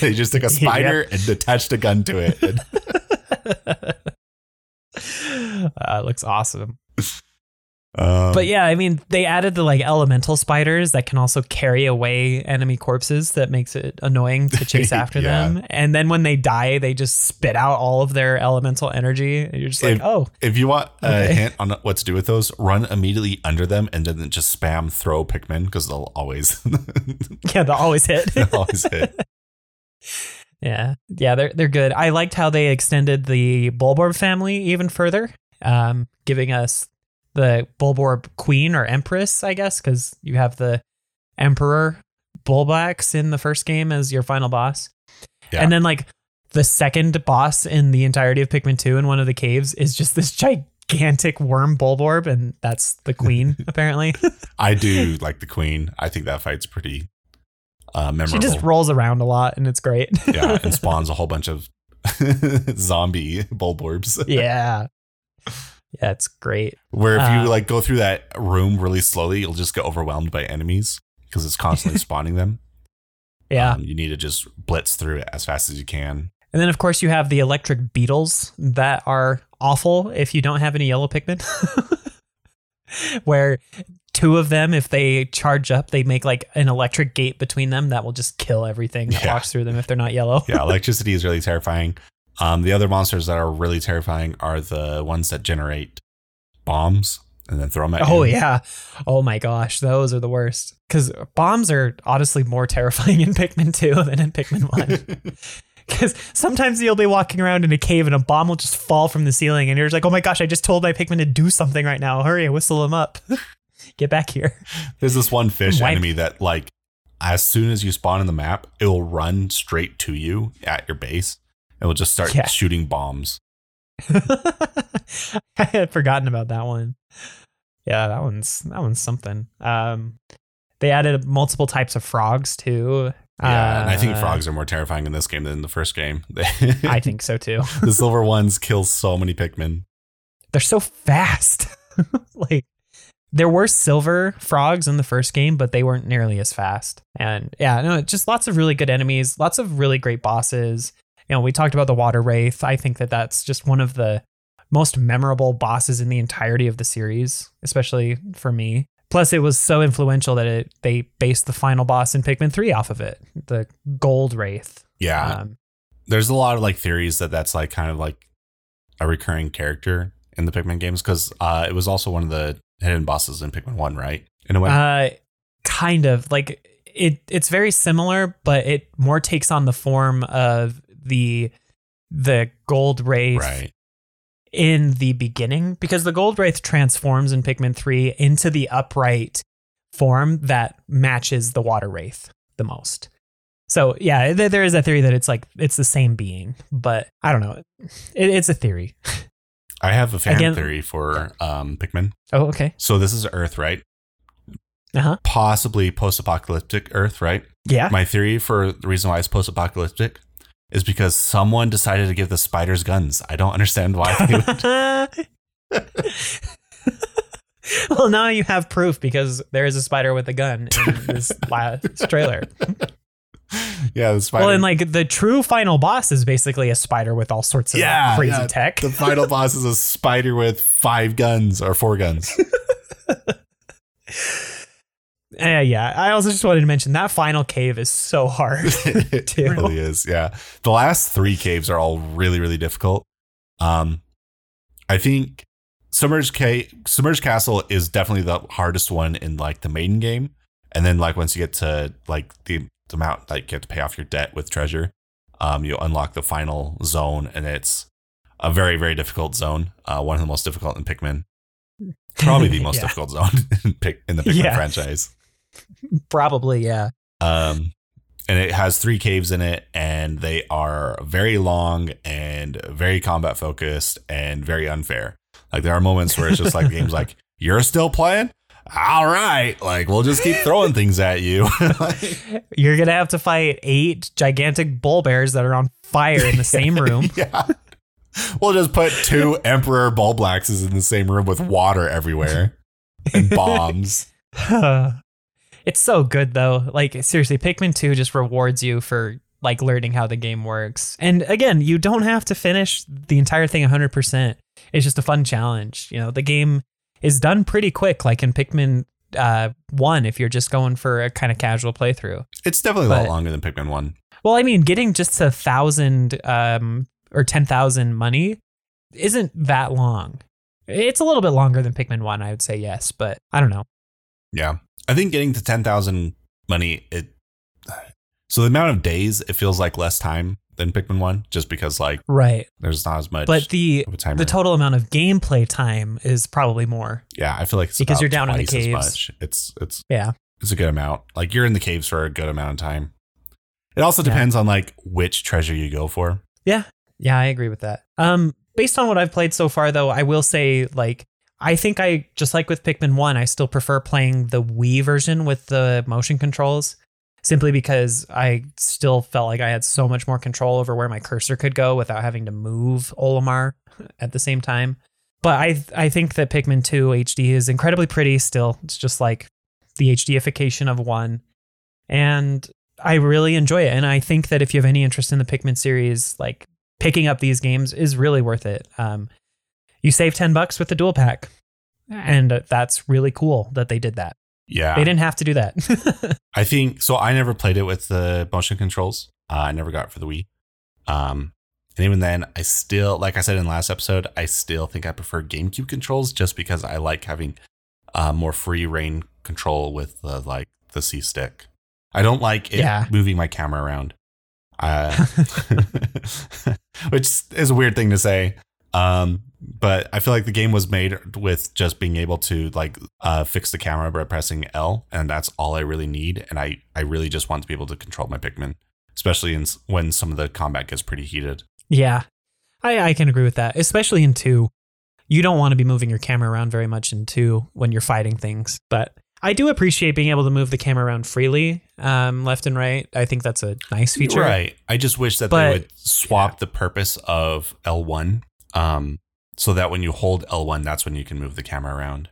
[0.01, 2.39] they just took a spider and attached a gun to it.
[4.97, 6.79] Uh, looks awesome.
[7.99, 11.87] um, But yeah, I mean, they added the like elemental spiders that can also carry
[11.87, 13.33] away enemy corpses.
[13.33, 15.49] That makes it annoying to chase after Yeah.
[15.49, 15.65] them.
[15.71, 19.39] And then when they die, they just spit out all of their elemental energy.
[19.45, 21.35] And you're just like, oh, if you want a Okay.
[21.35, 24.93] hint on what to do with those, run immediately under them and then just spam
[24.93, 26.61] throw Pikmin because they'll always
[27.55, 28.27] yeah, they'll always hit.
[28.35, 29.19] they'll always hit.
[30.61, 31.93] Yeah, yeah, they're they're good.
[31.93, 35.31] I liked how they extended the Bulborb family even further,
[35.63, 36.89] um, giving us
[37.35, 40.81] the Bulborb Queen or Empress, I guess, because you have the
[41.37, 41.99] Emperor
[42.45, 44.89] Bulblax in the first game as your final boss,
[45.53, 45.63] Yeah.
[45.63, 46.07] and then like
[46.53, 49.95] the second boss in the entirety of Pikmin Two in one of the caves is
[49.95, 54.15] just this gigantic worm Bulborb, and that's the Queen apparently.
[54.59, 55.91] I do like the queen.
[55.99, 57.09] I think that fight's pretty
[57.95, 58.33] uh, memorable.
[58.33, 60.11] she just rolls around a lot, and it's great.
[60.27, 61.69] yeah, and spawns a whole bunch of
[62.77, 64.23] zombie bulborbs.
[64.29, 64.87] yeah,
[66.01, 66.75] yeah, it's great.
[66.91, 70.31] Where if Uh, you like go through that room really slowly, you'll just get overwhelmed
[70.31, 72.59] by enemies because it's constantly spawning them.
[73.51, 73.73] Yeah.
[73.73, 76.31] Um, you need to just blitz through it as fast as you can.
[76.53, 80.61] And then, of course, you have the electric beetles that are awful if you don't
[80.61, 81.43] have any yellow Pikmin.
[83.25, 83.59] Where
[84.17, 87.91] two of them, if they charge up, they make like an electric gate between them
[87.91, 89.35] that will just kill everything that Yeah.
[89.35, 90.43] walks through them if they're not yellow.
[90.49, 91.97] Yeah, electricity is really terrifying.
[92.41, 96.01] Um, the other monsters that are really terrifying are the ones that generate
[96.65, 98.35] bombs and then throw them at Oh, you.
[98.37, 98.59] Oh yeah.
[99.07, 99.81] Oh, my gosh.
[99.81, 100.75] Those are the worst.
[100.89, 104.65] Because bombs are honestly more terrifying in Pikmin 2 than in Pikmin
[105.17, 105.37] 1.
[105.89, 109.07] Because sometimes you'll be walking around in a cave and a bomb will just fall
[109.07, 110.41] from the ceiling, and you're just like, "Oh my gosh!
[110.41, 112.25] I just told my Pikmin to do something right now.
[112.25, 113.19] Hurry, whistle them up.
[113.97, 114.55] Get back here."
[115.01, 116.69] There's this one fish Wipe- enemy that like
[117.21, 120.87] as soon as you spawn in the map, it will run straight to you at
[120.89, 121.39] your base.
[121.81, 122.47] It will just start Yeah.
[122.47, 123.39] shooting bombs.
[124.11, 126.95] I had forgotten about that one.
[127.87, 129.47] Yeah, that one's that one's something.
[129.61, 130.19] Um,
[130.81, 133.13] they added multiple types of frogs too.
[133.43, 135.69] Yeah, and I think Uh, frogs are more terrifying in this game than in the
[135.69, 136.25] first game.
[136.85, 137.63] I think so too.
[137.83, 139.85] the silver ones kill so many Pikmin.
[140.53, 141.67] They're so fast.
[142.35, 142.65] like
[143.33, 147.03] there were silver frogs in the first game, but they weren't nearly as fast.
[147.19, 150.93] And yeah, no, just lots of really good enemies, lots of really great bosses.
[151.29, 152.63] You know, we talked about the water wraith.
[152.63, 154.23] I think that that's just one of the
[154.71, 158.87] most memorable bosses in the entirety of the series, especially for me.
[159.11, 162.73] Plus, it was so influential that it they based the final boss in Pikmin 3
[162.73, 163.67] off of it, the
[163.99, 164.85] Gold Wraith.
[164.99, 165.59] Yeah, Um,
[166.07, 168.27] there's a lot of like theories that that's like kind of like
[169.01, 172.59] a recurring character in the Pikmin games because uh, it was also one of the
[172.81, 174.27] hidden bosses in Pikmin One, right?
[174.49, 175.11] In a way, Uh,
[175.65, 180.81] kind of like it it's very similar, but it more takes on the form of
[181.05, 181.51] the
[182.11, 183.73] the gold wraith Right.
[184.53, 189.43] in the beginning because the gold wraith transforms in Pikmin 3 into the upright
[189.93, 193.09] form that matches the water wraith the most.
[193.69, 197.09] So yeah, th- there is a theory that it's like it's the same being, but
[197.23, 197.61] I don't know.
[198.15, 198.95] It, it's a theory.
[199.87, 202.13] I have a fan Again- theory for um, Pikmin.
[202.33, 202.75] Oh, okay.
[202.77, 203.83] So this is Earth, right?
[204.95, 205.17] Uh huh.
[205.25, 207.45] Possibly post-apocalyptic Earth, right?
[207.69, 207.89] Yeah.
[207.91, 210.19] My theory for the reason why it's post-apocalyptic
[210.71, 213.23] is because someone decided to give the spiders guns.
[213.29, 214.15] I don't understand why.
[214.27, 215.29] They would.
[217.91, 221.33] well, now you have proof because there is a spider with a gun in this
[221.51, 222.43] last trailer.
[223.95, 224.45] yeah, the spider.
[224.47, 227.81] Well, and like the true final boss is basically a spider with all sorts of
[227.81, 228.47] Yeah, crazy yeah.
[228.47, 228.81] tech.
[228.81, 232.39] the final boss is a spider with five guns or four guns.
[233.09, 233.33] Uh,
[235.41, 238.65] yeah, I also just wanted to mention that final cave is so hard.
[238.85, 240.07] it really is.
[240.07, 240.37] Yeah.
[240.63, 243.05] The last three caves are all really, really difficult.
[243.61, 244.03] Um,
[244.89, 245.45] I think
[245.91, 250.31] Submerged Cave, Submerged Castle is definitely the hardest one in like the maiden game.
[250.73, 253.81] And then like once you get to like the amount like you have to pay
[253.81, 254.93] off your debt with treasure,
[255.41, 257.87] um, you unlock the final zone and it's
[258.41, 259.73] a very, very difficult zone.
[259.87, 261.25] Uh, one of the most difficult in Pikmin.
[262.19, 263.31] Probably the most Yeah, difficult zone
[263.65, 264.55] in, Pik- in the Pikmin Yeah.
[264.57, 265.15] franchise.
[266.09, 266.91] Probably, yeah.
[267.21, 267.73] Um,
[268.29, 273.37] and it has three caves in it, and they are very long and very combat
[273.37, 275.17] focused and very unfair.
[275.53, 278.31] Like there are moments where it's just like the game's like, "You're still playing?
[278.75, 281.49] All right, like we'll just keep throwing things at you."
[282.57, 286.77] You're gonna have to fight eight gigantic Bulborbs that are on fire in the same
[286.77, 287.09] room.
[287.17, 287.47] yeah,
[288.41, 292.57] we'll just put two Emperor Bulblaxes in the same room with water everywhere
[293.15, 294.13] and bombs.
[295.65, 296.69] it's so good though.
[296.73, 300.97] Like seriously, Pikmin 2 just rewards you for like learning how the game works.
[300.99, 304.35] And again, you don't have to finish the entire thing 100%.
[304.73, 305.89] It's just a fun challenge.
[305.93, 306.63] You know, the game
[307.07, 308.85] is done pretty quick like in Pikmin
[309.17, 312.27] uh 1 if you're just going for a kind of casual playthrough.
[312.45, 313.95] It's definitely a lot longer than Pikmin One.
[314.25, 318.41] Well, I mean, getting just a 1000 um or 10,000 money
[318.93, 320.21] isn't that long.
[320.67, 323.51] It's a little bit longer than Pikmin 1, I would say yes, but I don't
[323.51, 323.63] know.
[324.33, 324.57] Yeah.
[324.89, 326.15] I think getting to 10,000
[326.49, 327.15] money, it.
[328.29, 331.79] So the amount of days, it feels like less time than Pikmin 1, just because,
[331.81, 332.47] like, Right.
[332.61, 333.85] there's not as much But the
[334.17, 337.05] the total amount of gameplay time is probably more.
[337.17, 339.11] yeah, I feel like it's Because you're down in the caves.
[339.21, 340.13] It's, it's, Yeah.
[340.41, 341.03] it's a good amount.
[341.15, 342.93] Like, you're in the caves for a good amount of time.
[343.77, 344.11] It also Yeah.
[344.11, 346.21] depends on, like, which treasure you go for.
[346.45, 346.65] Yeah.
[346.99, 347.83] Yeah, I agree with that.
[347.99, 351.05] Um based on what I've played so far though, I will say like
[351.39, 355.27] I think I just like with Pikmin 1, I still prefer playing the Wii version
[355.27, 356.77] with the motion controls
[357.27, 361.01] simply because I still felt like I had so much more control over where my
[361.01, 363.55] cursor could go without having to move Olimar
[363.99, 364.77] at the same time.
[365.23, 368.59] But I I think that Pikmin 2 HD is incredibly pretty still.
[368.63, 369.27] It's just like
[369.77, 371.21] the HDification of 1
[371.89, 372.49] and
[372.83, 373.73] I really enjoy it.
[373.73, 376.47] And I think that if you have any interest in the Pikmin series, like
[376.79, 378.69] picking up these games is really worth it.
[378.79, 379.09] Um,
[379.83, 381.29] you save 10 bucks with the dual pack.
[381.91, 384.17] And uh, that's really cool that they did that.
[384.49, 384.77] Yeah.
[384.77, 386.19] They didn't have to do that.
[386.37, 386.97] I think so.
[386.97, 389.11] I never played it with the motion controls.
[389.29, 390.27] Uh, I never got it for the Wii.
[390.87, 391.33] Um,
[391.77, 394.87] and even then, I still, like I said in the last episode, I still think
[394.87, 397.37] I prefer GameCube controls just because I like having
[397.95, 401.47] uh, more free reign control with the like the C stick.
[401.93, 402.87] I don't like it Yeah.
[402.91, 403.95] moving my camera around,
[404.61, 404.95] uh,
[406.91, 408.37] which is a weird thing to say.
[408.77, 412.79] Um, but I feel like the game was made with just being able to like
[413.01, 416.27] uh, fix the camera by pressing L, and that's all I really need.
[416.31, 418.55] And I I really just want to be able to control my Pikmin,
[418.95, 421.43] especially in when some of the combat gets pretty heated.
[421.69, 422.03] yeah,
[422.63, 424.49] I, I can agree with that, especially in 2.
[425.09, 427.81] You don't want to be moving your camera around very much in 2 when you're
[427.81, 428.59] fighting things.
[428.71, 432.57] But I do appreciate being able to move the camera around freely, um, left and
[432.57, 432.89] right.
[432.95, 434.21] I think that's a nice feature.
[434.21, 434.57] Right.
[434.69, 438.23] I just wish that But- they would swap the purpose of L1,
[438.55, 438.99] um,
[439.37, 442.09] so that when you hold L1, that's when you can move the camera around,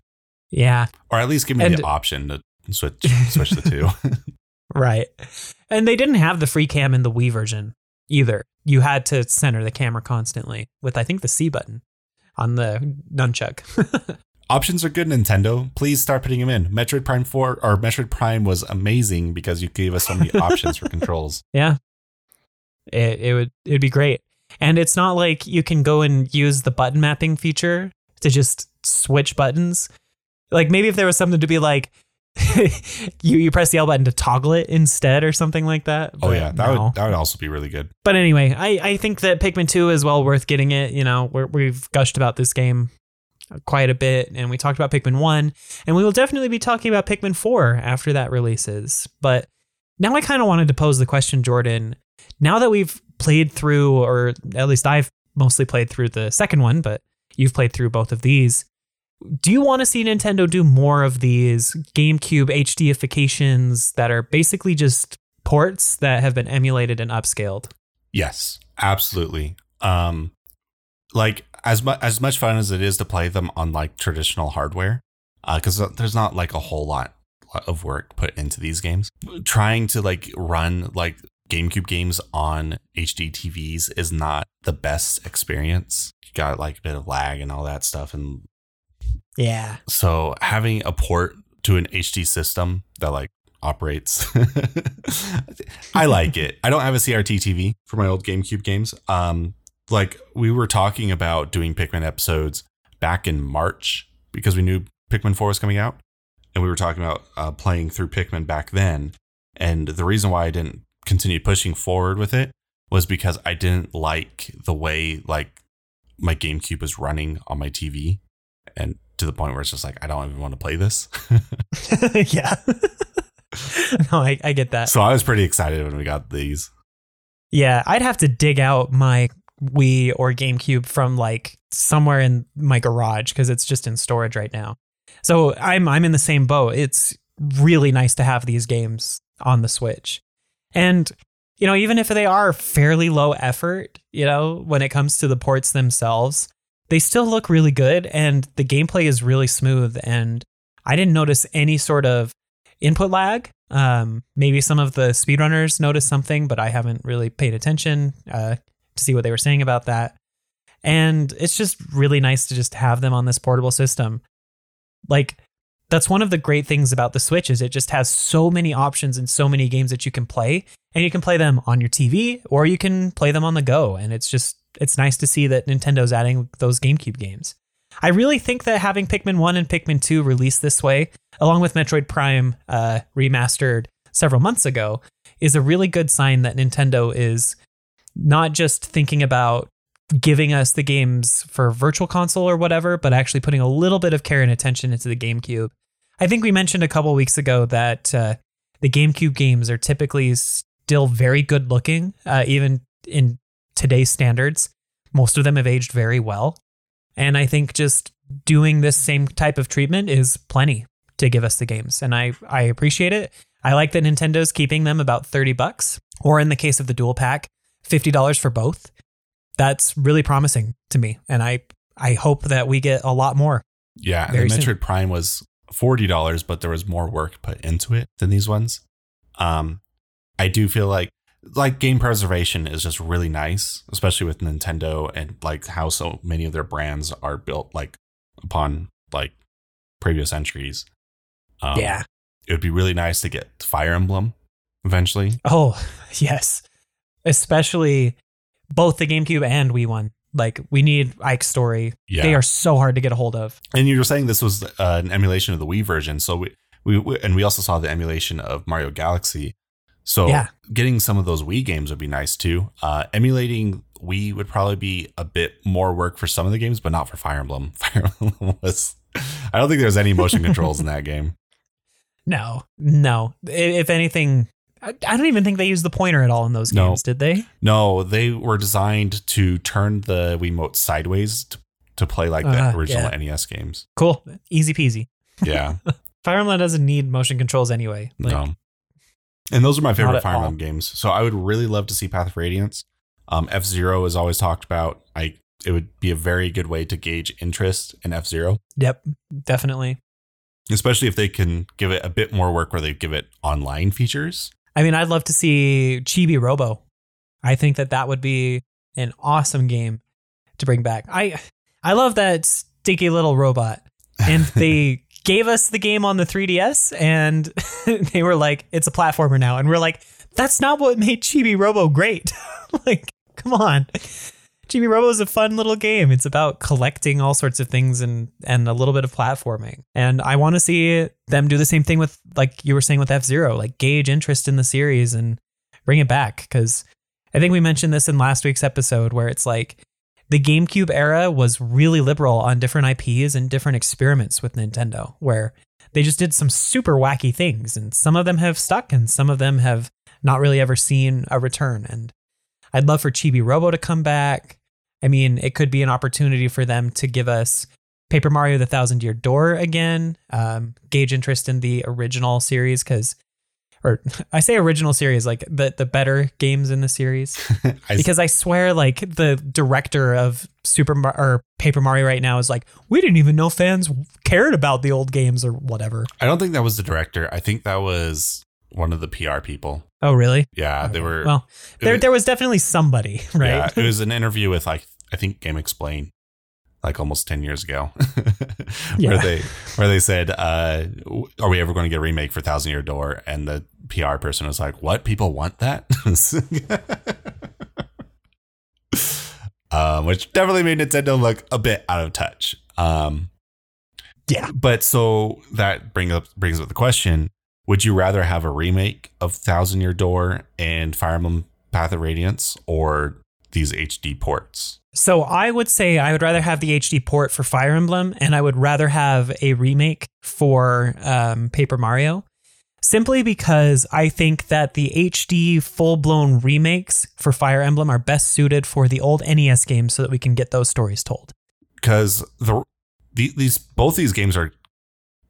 [0.50, 0.86] Yeah.
[1.10, 3.88] or at least give me And- the option to switch switch the two.
[4.74, 5.06] Right.
[5.70, 7.74] And they didn't have the free cam in the Wii version
[8.08, 8.44] either.
[8.64, 11.82] You had to center the camera constantly with, I think, the C button
[12.36, 13.60] on the nunchuck.
[14.50, 15.74] Options are good, Nintendo.
[15.74, 16.66] Please start putting them in.
[16.66, 20.76] Metroid Prime 4 or Metroid Prime was amazing because you gave us so many options
[20.78, 21.42] for controls.
[21.52, 21.76] yeah.
[22.92, 24.20] It, it would it'd be great.
[24.60, 27.90] And it's not like you can go and use the button mapping feature
[28.20, 29.88] to just switch buttons.
[30.50, 31.90] Like maybe if there was something to be like,
[33.22, 36.14] you you press the L button to toggle it instead or something like that.
[36.20, 36.84] Oh yeah, that no.
[36.84, 37.90] would that would also be really good.
[38.04, 40.92] But anyway, I, I think that Pikmin 2 is well worth getting it.
[40.92, 42.90] You know, we're, we've gushed about this game
[43.66, 45.52] quite a bit, and we talked about Pikmin 1,
[45.86, 49.08] and we will definitely be talking about Pikmin 4 after that releases.
[49.20, 49.46] But
[49.98, 51.94] now I kind of wanted to pose the question, Jordan.
[52.40, 56.80] Now that we've played through, or at least I've mostly played through the second one,
[56.80, 57.02] but
[57.36, 58.64] you've played through both of these.
[59.40, 64.74] Do you want to see Nintendo do more of these GameCube HDifications that are basically
[64.74, 67.70] just ports that have been emulated and upscaled?
[68.12, 69.56] Yes, absolutely.
[69.80, 70.32] Um,
[71.14, 74.50] like as much as much fun as it is to play them on like traditional
[74.50, 75.00] hardware,
[75.54, 77.14] because there's not like a whole lot
[77.66, 79.08] of work put into these games.
[79.44, 81.16] Trying to like run like
[81.48, 86.12] GameCube games on HD TVs is not the best experience.
[86.24, 88.42] You got like a bit of lag and all that stuff, and
[89.36, 89.76] Yeah.
[89.88, 93.30] so having a port to an HD system that like
[93.62, 94.26] operates,
[95.94, 96.58] I like it.
[96.64, 98.94] I don't have a CRT TV for my old GameCube games.
[99.08, 99.54] Um,
[99.90, 102.64] like we were talking about doing Pikmin episodes
[103.00, 105.96] back in March because we knew Pikmin 4 was coming out,
[106.54, 109.12] and we were talking about uh, playing through Pikmin back then.
[109.56, 112.50] And the reason why I didn't continue pushing forward with it
[112.90, 115.62] was because I didn't like the way like
[116.18, 118.20] my GameCube was running on my TV,
[118.76, 121.08] and to the point where it's just like I don't even want to play this.
[122.32, 122.54] yeah.
[124.12, 124.88] no, I, I get that.
[124.88, 126.70] so I was pretty excited when we got these.
[127.50, 129.28] Yeah, I'd have to dig out my
[129.62, 134.52] Wii or GameCube from like somewhere in my garage because it's just in storage right
[134.52, 134.76] now.
[135.22, 136.74] So I'm I'm in the same boat.
[136.74, 137.16] It's
[137.56, 140.20] really nice to have these games on the Switch.
[140.74, 141.10] And
[141.56, 145.28] you know, even if they are fairly low effort, you know, when it comes to
[145.28, 146.48] the ports themselves,
[146.88, 150.44] they still look really good and the gameplay is really smooth and
[150.84, 152.32] I didn't notice any sort of
[152.80, 153.50] input lag.
[153.70, 158.56] Um, maybe some of the speedrunners noticed something, but I haven't really paid attention uh,
[158.96, 160.16] to see what they were saying about that.
[160.82, 164.20] And it's just really nice to just have them on this portable system.
[165.08, 165.38] Like
[165.90, 168.72] that's one of the great things about the Switch is it just has so many
[168.72, 171.80] options and so many games that you can play, and you can play them on
[171.80, 173.96] your TV or you can play them on the go.
[173.96, 177.54] And it's just it's nice to see that Nintendo's adding those GameCube games.
[178.02, 181.74] I really think that having Pikmin 1 and Pikmin 2 released this way, along with
[181.74, 185.00] Metroid Prime uh, remastered several months ago,
[185.40, 187.56] is a really good sign that Nintendo is
[188.16, 189.68] not just thinking about
[190.20, 194.12] giving us the games for virtual console or whatever, but actually putting a little bit
[194.12, 195.70] of care and attention into the GameCube.
[196.20, 198.34] I think we mentioned a couple weeks ago that uh,
[198.80, 203.38] the GameCube games are typically still very good looking, uh, even in
[203.74, 204.70] today's standards.
[205.12, 206.58] Most of them have aged very well.
[207.16, 208.12] And I think just
[208.44, 210.86] doing this same type of treatment is plenty
[211.18, 212.02] to give us the games.
[212.02, 213.32] And I, I appreciate it.
[213.62, 216.94] I like that Nintendo's keeping them about 30 bucks, or in the case of the
[216.94, 217.46] dual pack,
[217.88, 218.90] $50 for both.
[219.56, 221.18] That's really promising to me.
[221.28, 221.62] And I,
[221.96, 223.62] I hope that we get a lot more.
[223.96, 224.60] Yeah, and the soon.
[224.60, 228.48] Metroid Prime was forty dollars, but there was more work put into it than these
[228.48, 228.80] ones.
[229.38, 229.80] Um,
[230.38, 231.10] I do feel like
[231.54, 236.44] like game preservation is just really nice, especially with Nintendo and like how so many
[236.44, 237.96] of their brands are built like
[238.42, 239.32] upon like
[240.00, 240.84] previous entries.
[241.62, 242.02] Um, yeah.
[242.48, 244.34] it would be really nice to get Fire Emblem
[244.84, 245.32] eventually.
[245.44, 245.80] Oh,
[246.14, 246.62] yes.
[247.24, 248.16] Especially
[248.72, 250.12] both the GameCube and Wii one.
[250.32, 251.94] Like we need Ike's story.
[252.08, 253.60] Yeah, They are so hard to get a hold of.
[253.74, 256.54] and you were saying this was uh, an emulation of the Wii version, so we,
[256.84, 259.54] we we and we also saw the emulation of Mario Galaxy.
[260.02, 260.48] So Yeah.
[260.72, 262.70] getting some of those Wii games would be nice too.
[262.82, 266.80] Uh, emulating Wii would probably be a bit more work for some of the games,
[266.80, 267.70] but not for Fire Emblem.
[267.76, 268.96] Fire Emblem was.
[269.52, 271.36] I don't think there's any motion controls in that game.
[272.26, 273.34] No, no.
[273.46, 274.48] If anything,
[274.84, 276.88] I I don't even think they used the pointer at all in those No.
[276.88, 277.44] games, did they?
[277.62, 281.58] No, they were designed to turn the Wiimote sideways to,
[281.96, 283.16] to play like the Uh, original yeah.
[283.16, 283.86] NES games.
[283.96, 284.24] Cool.
[284.50, 285.08] Easy peasy.
[285.42, 285.76] Yeah,
[286.24, 288.12] Fire Emblem doesn't need motion controls anyway.
[288.18, 288.54] Like, no.
[289.52, 290.36] And those are my favorite Fire.
[290.36, 290.86] Emblem games.
[290.98, 292.84] So I would really love to see Path of Radiance.
[293.28, 295.02] Um, F Zero is always talked about.
[295.16, 295.34] I
[295.66, 299.02] it would be a very good way to gauge interest in F Zero, Yep,
[299.44, 299.98] definitely.
[300.70, 303.90] especially if they can give it a bit more work where they give it online
[303.90, 304.50] features.
[304.76, 306.82] I mean, I'd love to see Chibi Robo.
[307.42, 308.62] I think that that would be
[308.96, 310.00] an awesome game
[310.58, 311.04] to bring back.
[311.08, 311.40] I
[311.82, 313.82] I love that stinky little robot.
[314.18, 317.46] And they gave us the game on the 3DS and
[318.12, 319.58] they were like, it's a platformer now.
[319.58, 320.00] And we're like,
[320.36, 322.32] that's not what made Chibi Robo great.
[322.86, 323.86] like, come on.
[324.68, 326.10] Chibi Robo is a fun little game.
[326.10, 329.82] It's about collecting all sorts of things and and a little bit of platforming.
[329.94, 333.00] And I want to see them do the same thing with like you were saying
[333.00, 335.38] with F Zero, like gauge interest in the series and
[335.84, 336.42] bring it back.
[336.42, 336.84] Because
[337.34, 339.84] I think we mentioned this in last week's episode where it's like
[340.30, 345.52] the GameCube era was really liberal on different IPs and different experiments with Nintendo, where
[345.92, 349.28] they just did some super wacky things, and some of them have stuck, and some
[349.28, 349.90] of them have
[350.22, 351.86] not really ever seen a return.
[351.88, 352.12] And
[352.74, 354.58] I'd love for Chibi Robo to come back.
[355.02, 357.66] I mean, it could be an opportunity for them to give us
[358.10, 363.14] Paper Mario: The Thousand Year Door again, um, gauge interest in the original series because,
[363.84, 364.00] or
[364.32, 367.38] I say original series like the the better games in the series
[367.88, 372.38] I, because I swear like the director of Super Mar- or Paper Mario right now
[372.38, 373.88] is like we didn't even know fans
[374.24, 376.06] cared about the old games or whatever.
[376.20, 377.28] I don't think that was the director.
[377.30, 379.84] I think that was one of the PR people.
[380.04, 380.46] Oh really?
[380.54, 381.24] Yeah, they were.
[381.24, 381.48] Well,
[381.80, 383.48] there was- there was definitely somebody, right?
[383.48, 386.10] Yeah, it was an interview with like I think GameXplain,
[386.82, 387.90] like almost ten years ago,
[388.98, 389.10] Yeah.
[389.10, 389.42] where they
[389.76, 390.84] where they said, uh,
[391.40, 394.16] "Are we ever going to get a remake for Thousand Year Door?" And the PR
[394.18, 395.04] person was like, "What?
[395.04, 395.86] People want that?"
[399.70, 402.56] um, which definitely made Nintendo look a bit out of touch.
[402.76, 403.30] Um,
[404.28, 404.50] Yeah.
[404.54, 407.30] but so that brings up brings up the question:
[407.66, 412.00] Would you rather have a remake of Thousand Year Door and Fire Emblem Path of
[412.00, 413.16] Radiance, or
[413.52, 414.80] these HD ports?
[414.94, 418.34] So I would say I would rather have the HD port for Fire Emblem, and
[418.34, 422.24] I would rather have a remake for um, Paper Mario,
[422.80, 428.28] simply because I think that the HD full blown remakes for Fire Emblem are best
[428.28, 431.32] suited for the old NES games, so that we can get those stories told.
[431.76, 432.62] because the,
[433.14, 434.52] the these both these games are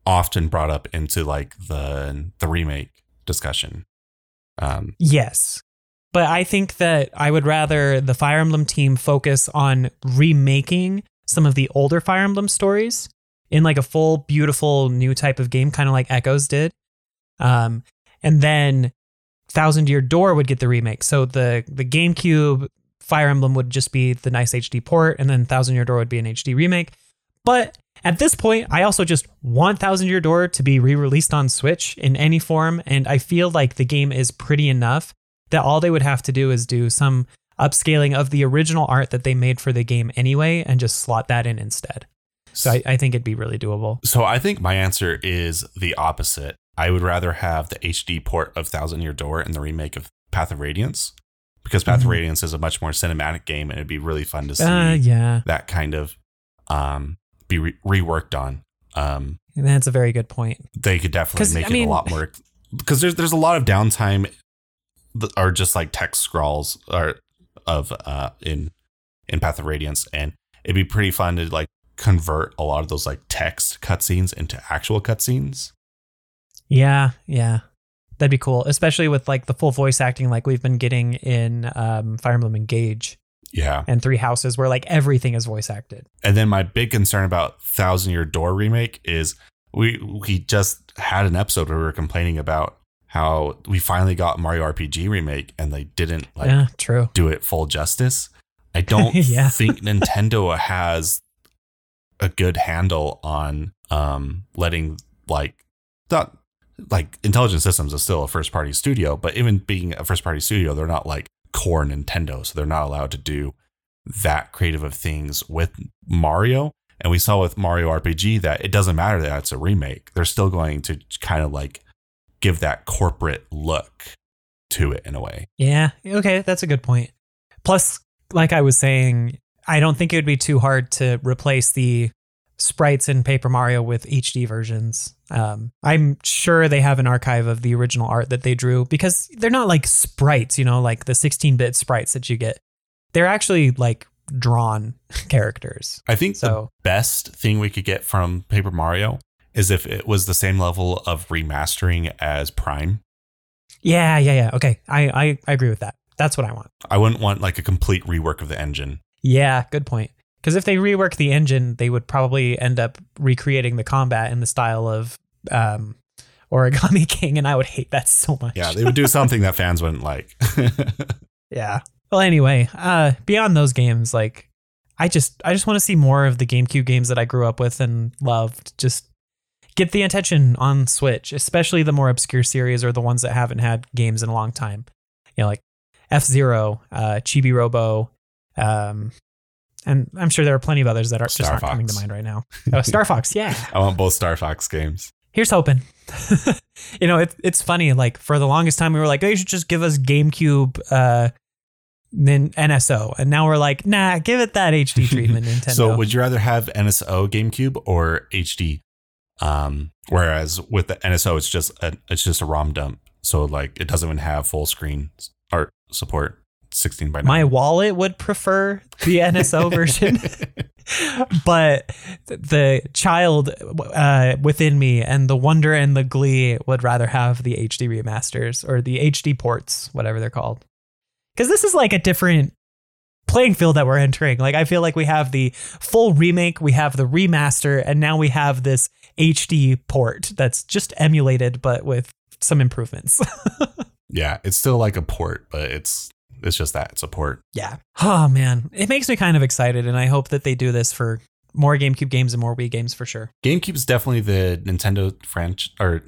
[0.06, 2.90] often brought up into like the the remake
[3.26, 3.84] discussion.
[4.58, 5.62] Um, Yes.
[6.12, 11.44] But I think that I would rather the Fire Emblem team focus on remaking some
[11.44, 13.08] of the older Fire Emblem stories
[13.50, 16.72] in like a full, beautiful new type of game, kind of like Echoes did.
[17.40, 17.82] Um,
[18.22, 18.92] and then
[19.48, 21.02] Thousand Year Door would get the remake.
[21.02, 22.68] So the the GameCube
[23.00, 26.08] Fire Emblem would just be the nice HD port, and then Thousand Year Door would
[26.08, 26.92] be an HD remake.
[27.44, 31.32] But at this point, I also just want Thousand Year Door to be re released
[31.34, 32.82] on Switch in any form.
[32.86, 35.12] And I feel like the game is pretty enough
[35.50, 37.26] that all they would have to do is do some
[37.60, 41.28] upscaling of the original art that they made for the game anyway and just slot
[41.28, 42.06] that in instead.
[42.52, 43.98] So I, I think it'd be really doable.
[44.04, 46.56] so I think my answer is the opposite.
[46.76, 50.08] I would rather have the HD port of Thousand Year Door and the remake of
[50.32, 51.12] Path of Radiance
[51.62, 52.04] because Path Mhm.
[52.04, 54.64] of Radiance is a much more cinematic game and it'd be really fun to see
[54.64, 56.16] Uh, yeah, that kind of
[56.68, 57.18] um,
[57.48, 58.62] be re- reworked on.
[58.94, 60.58] Um, that's a very good point.
[60.76, 62.30] they could definitely make I it mean- a lot more
[62.76, 64.32] because there's there's a lot of downtime
[65.14, 67.16] that are just like text scrawls or
[67.66, 68.70] of uh in
[69.28, 70.32] in Path of Radiance and
[70.64, 74.60] it'd be pretty fun to like convert a lot of those like text cutscenes into
[74.70, 75.70] actual cutscenes.
[76.68, 77.60] Yeah, yeah.
[78.18, 81.70] That'd be cool, especially with like the full voice acting like we've been getting in
[81.76, 83.16] um, Fire Emblem Engage
[83.54, 83.84] Yeah.
[83.86, 86.06] and Three Houses, where like everything is voice acted.
[86.22, 89.34] And then my big concern about Thousand Year Door remake is
[89.72, 94.38] we we just had an episode where we were complaining about how we finally got
[94.40, 97.08] Mario RPG remake and they didn't like yeah, true.
[97.14, 98.28] do it full justice.
[98.74, 99.48] I don't Yeah.
[99.50, 101.20] think Nintendo has
[102.20, 104.98] a good handle on um letting
[105.28, 105.54] like
[106.10, 106.36] not
[106.90, 110.40] like Intelligent Systems is still a first party studio, but even being a first party
[110.40, 113.54] studio, they're not like core Nintendo, so they're not allowed to do
[114.22, 115.70] that creative of things with
[116.06, 116.72] Mario.
[117.00, 120.26] And we saw with Mario RPG that it doesn't matter that it's a remake; they're
[120.26, 121.80] still going to kind of like
[122.40, 124.04] give that corporate look
[124.70, 125.48] to it in a way.
[125.56, 125.90] Yeah.
[126.04, 127.10] Okay, that's a good point.
[127.64, 128.00] Plus,
[128.32, 132.10] like I was saying, I don't think it would be too hard to replace the
[132.58, 135.14] sprites in Paper Mario with HD versions.
[135.30, 139.28] Um, I'm sure they have an archive of the original art that they drew because
[139.38, 142.58] they're not like sprites, you know, like the 16 bit sprites that you get.
[143.12, 144.06] They're actually like
[144.38, 144.94] drawn
[145.28, 146.02] characters.
[146.08, 149.18] I think the best thing we could get from Paper Mario
[149.52, 153.00] is if it was the same level of remastering as Prime.
[153.82, 154.50] yeah, yeah, yeah.
[154.54, 154.80] Okay.
[154.88, 155.94] I, I, I agree with that.
[156.16, 156.70] That's what I want.
[156.90, 159.00] I wouldn't want like a complete rework of the engine.
[159.22, 160.10] Yeah, good point.
[160.44, 164.40] Because if they rework the engine, they would probably end up recreating the combat in
[164.40, 165.18] the style of
[165.50, 165.96] um,
[166.52, 168.54] Origami King, and I would hate that so much.
[168.54, 170.36] Yeah, they would do something that fans wouldn't like.
[171.50, 171.80] yeah.
[172.12, 174.50] Well, anyway, uh, beyond those games, like
[174.98, 177.46] I just I just want to see more of the GameCube games that I grew
[177.46, 178.76] up with and loved.
[178.76, 179.06] Just
[179.76, 183.60] get the attention on Switch, especially the more obscure series or the ones that haven't
[183.60, 184.84] had games in a long time.
[185.38, 185.62] You know, like
[186.10, 188.10] F Zero, uh, Chibi Robo,
[188.58, 189.10] um,
[189.86, 191.94] And I'm sure there are plenty of others that are just Star not coming to
[191.94, 192.44] mind right now.
[192.72, 193.54] Oh, Star Fox, yeah.
[193.72, 195.12] I want both Star Fox games.
[195.32, 195.82] Here's hoping.
[197.00, 197.92] you know, it, it's funny.
[197.92, 200.78] Like for the longest time, we were like, "Oh, you should just give us GameCube,
[200.90, 201.30] uh,
[202.12, 206.12] Nin- NSO," and now we're like, "Nah, give it that HD treatment, Nintendo." So would
[206.12, 208.82] you rather have NSO GameCube or HD?
[209.40, 213.00] Um, whereas with the NSO, it's just a it's just a ROM dump.
[213.22, 215.10] So like it doesn't even have full screen
[215.50, 216.43] art support.
[216.74, 217.26] 16 by 9.
[217.26, 220.18] My wallet would prefer the NSO version,
[221.44, 221.94] but
[222.26, 223.50] the child
[223.92, 228.68] uh, within me and the wonder and the glee would rather have the HD remasters
[228.68, 230.64] or the HD ports, whatever they're called.
[231.34, 232.52] Because this is like a different
[233.26, 234.38] playing field that we're entering.
[234.38, 238.16] Like, I feel like we have the full remake, we have the remaster, and now
[238.16, 243.20] we have this HD port that's just emulated, but with some improvements.
[244.08, 246.10] yeah, it's still like a port, but it's
[246.44, 247.40] it's just that support.
[247.52, 247.76] Yeah.
[248.02, 250.92] Oh man, it makes me kind of excited, and I hope that they do this
[250.92, 251.20] for
[251.52, 253.30] more GameCube games and more Wii games for sure.
[253.44, 256.02] GameCube's definitely the Nintendo franchise, or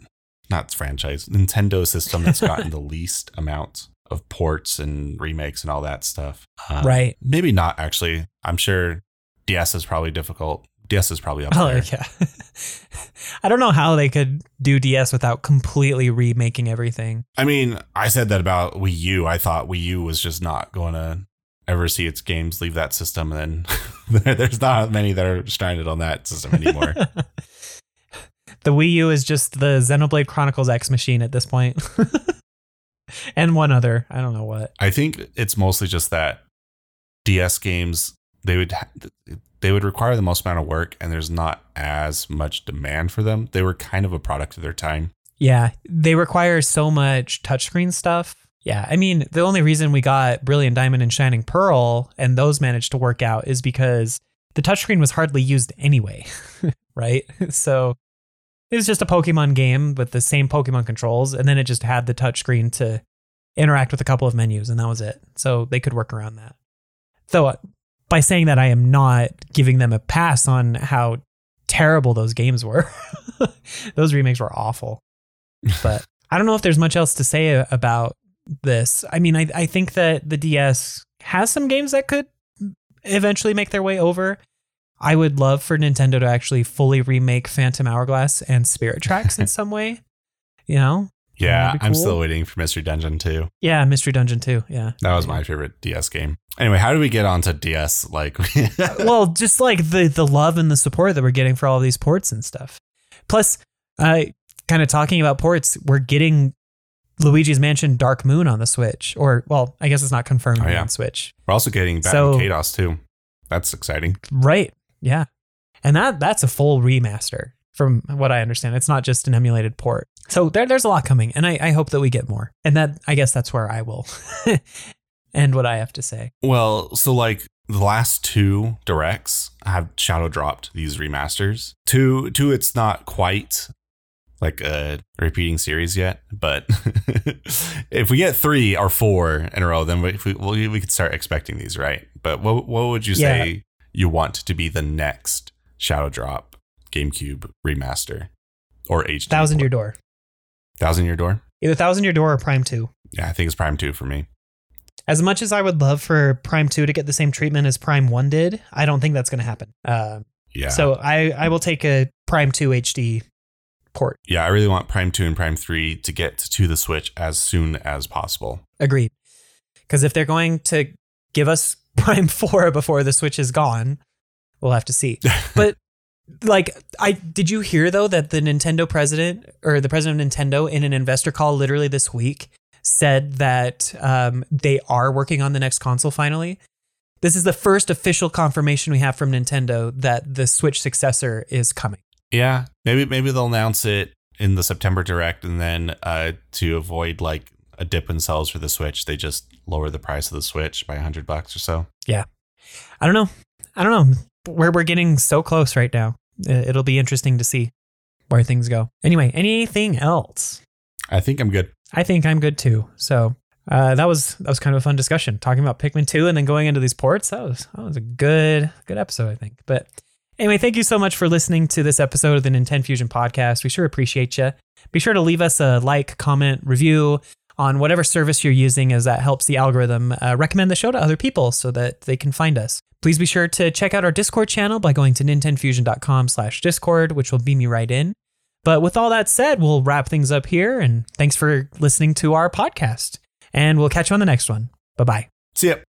[0.51, 5.81] not franchise, Nintendo system that's gotten the least amount of ports and remakes and all
[5.83, 6.47] that stuff.
[6.69, 7.17] Um, Right.
[7.21, 8.27] Maybe not actually.
[8.45, 9.03] I'm sure
[9.47, 10.67] DS is probably difficult.
[10.89, 11.83] DS is probably up Oh there.
[11.85, 12.05] yeah.
[13.43, 17.25] I don't know how they could do DS without completely remaking everything.
[17.37, 19.27] I mean, I said that about Wii U.
[19.27, 21.21] I thought Wii U was just not going to
[21.69, 23.67] ever see its games leave that system, and
[24.11, 26.95] then there's not many that are stranded on that system anymore.
[28.65, 31.77] the Wii U is just the Xenoblade Chronicles X machine at this point.
[33.35, 34.73] and one other, I don't know what.
[34.79, 36.45] I think it's mostly just that
[37.25, 38.15] DS games
[38.45, 38.73] they would
[39.61, 43.23] they would require the most amount of work, and there's not as much demand for
[43.23, 43.49] them.
[43.53, 45.11] They were kind of a product of their time.
[45.39, 48.35] Yeah, they require so much touchscreen stuff.
[48.63, 52.61] Yeah, I mean, the only reason we got Brilliant Diamond and Shining Pearl and those
[52.61, 54.19] managed to work out is because
[54.55, 56.27] the touchscreen was hardly used anyway,
[56.97, 57.25] right?
[57.51, 57.95] So
[58.71, 61.83] it was just a Pokemon game with the same Pokemon controls, and then it just
[61.83, 63.03] had the touchscreen to
[63.57, 65.21] interact with a couple of menus, and that was it.
[65.37, 66.57] So they could work around that.
[67.33, 67.55] Uh,
[68.09, 71.19] by saying that, I am not giving them a pass on how
[71.67, 72.91] terrible those games were.
[73.95, 75.03] those remakes were awful
[75.83, 78.17] but I don't know if there's much else to say about
[78.63, 79.05] this.
[79.13, 82.27] I mean, I, I think that the DS has some games that could
[83.05, 84.39] eventually make their way over.
[84.99, 89.47] I would love for Nintendo to actually fully remake Phantom Hourglass and Spirit Tracks in
[89.47, 90.01] some way.
[90.67, 91.09] You know?
[91.39, 92.01] Yeah, I'm cool.
[92.01, 93.49] still waiting for Mystery Dungeon too.
[93.61, 94.65] Yeah, Mystery Dungeon too.
[94.69, 94.93] Yeah.
[95.03, 96.37] That was my favorite DS game.
[96.59, 98.09] Anyway, how do we get onto DS?
[98.11, 98.39] Like,
[98.99, 101.97] well, just like the the love and the support that we're getting for all these
[101.99, 102.79] ports and stuff.
[103.29, 103.59] Plus,
[103.99, 104.25] uh,
[104.69, 106.55] kind of talking about ports, we're getting
[107.21, 110.69] Luigi's Mansion Dark Moon on the Switch, or well, I guess it's not confirmed Oh,
[110.69, 110.81] yeah.
[110.81, 112.99] on Switch, we're also getting Baten So- Kaitos too.
[113.49, 114.17] That's exciting.
[114.33, 114.73] right?
[115.01, 115.27] Yeah,
[115.85, 118.75] and that that's a full remaster from what I understand.
[118.75, 120.09] It's not just an emulated port.
[120.29, 122.51] So there, there's a lot coming, and I, I hope that we get more.
[122.65, 124.07] And that I guess that's where I will
[125.35, 126.33] end what I have to say.
[126.43, 131.75] Well, so like the last two directs have shadow dropped these remasters.
[131.85, 133.69] Two, two, it's not quite
[134.41, 136.67] like a repeating series yet, but
[137.91, 140.93] if we get three or four in a row, then we we, we, we could
[140.93, 142.07] start expecting these, right?
[142.23, 146.56] But what what would you say you want to be the next shadow drop
[146.93, 148.29] GameCube remaster
[148.89, 149.29] or HD?
[149.29, 149.69] Thousand Year?
[149.69, 149.97] Door,
[150.79, 151.43] Thousand Year Door.
[151.63, 152.91] either Thousand Year Door or Prime Two.
[153.13, 154.27] Yeah, I think it's Prime Two for me.
[155.09, 157.79] As much as I would love for Prime 2 to get the same treatment as
[157.79, 159.71] Prime 1 did, I don't think that's going to happen.
[159.85, 160.21] Uh,
[160.53, 160.71] Yeah.
[160.71, 163.23] So I, I will take a Prime 2 HD
[163.95, 164.17] port.
[164.27, 167.39] yeah, I really want Prime 2 and Prime 3 to get to the Switch as
[167.39, 168.63] soon as possible.
[168.81, 169.13] Agreed.
[169.83, 170.87] Because if they're going to
[171.35, 173.99] give us Prime 4 before the Switch is gone,
[174.61, 175.21] we'll have to see.
[175.55, 175.77] But
[176.43, 180.71] like I did you hear though that the Nintendo president or the president of Nintendo
[180.71, 182.49] in an investor call literally this week
[182.83, 186.59] said that um, they are working on the next console finally.
[187.23, 191.73] This is the first official confirmation we have from Nintendo that the Switch successor is
[191.73, 192.01] coming.
[192.31, 197.23] Yeah, maybe maybe they'll announce it in the September direct and then uh to avoid
[197.23, 200.43] like a dip in sales for the Switch, they just lower the price of the
[200.43, 201.87] Switch by 100 bucks or so.
[202.07, 202.25] Yeah,
[203.01, 203.29] I don't know.
[203.75, 204.17] I don't know.
[204.47, 206.17] We're we're getting so close right now.
[206.47, 207.71] It'll be interesting to see
[208.29, 208.91] where things go.
[209.03, 210.63] Anyway, anything else?
[211.09, 211.73] I think I'm good.
[211.93, 212.89] I think I'm good too.
[212.97, 213.37] So
[213.71, 216.37] uh, that was that was kind of a fun discussion talking about Pikmin 2 and
[216.37, 217.31] then going into these ports.
[217.31, 219.59] That was that was a good good episode, I think.
[219.67, 219.89] But
[220.39, 223.65] anyway, thank you so much for listening to this episode of the NintenFusion podcast.
[223.65, 224.53] We sure appreciate you.
[224.93, 227.21] Be sure to leave us a like, comment, review
[227.59, 230.99] on whatever service you're using, as that helps the algorithm uh, recommend the show to
[230.99, 232.81] other people so that they can find us.
[233.03, 237.13] Please be sure to check out our Discord channel by going to nintenfusion.com slash discord,
[237.13, 238.13] which will beam you right in.
[238.65, 240.81] But with all that said, we'll wrap things up here.
[240.81, 243.19] And thanks for listening to our podcast.
[243.53, 244.71] And we'll catch you on the next one.
[244.97, 245.29] Bye bye.
[245.55, 245.77] See ya.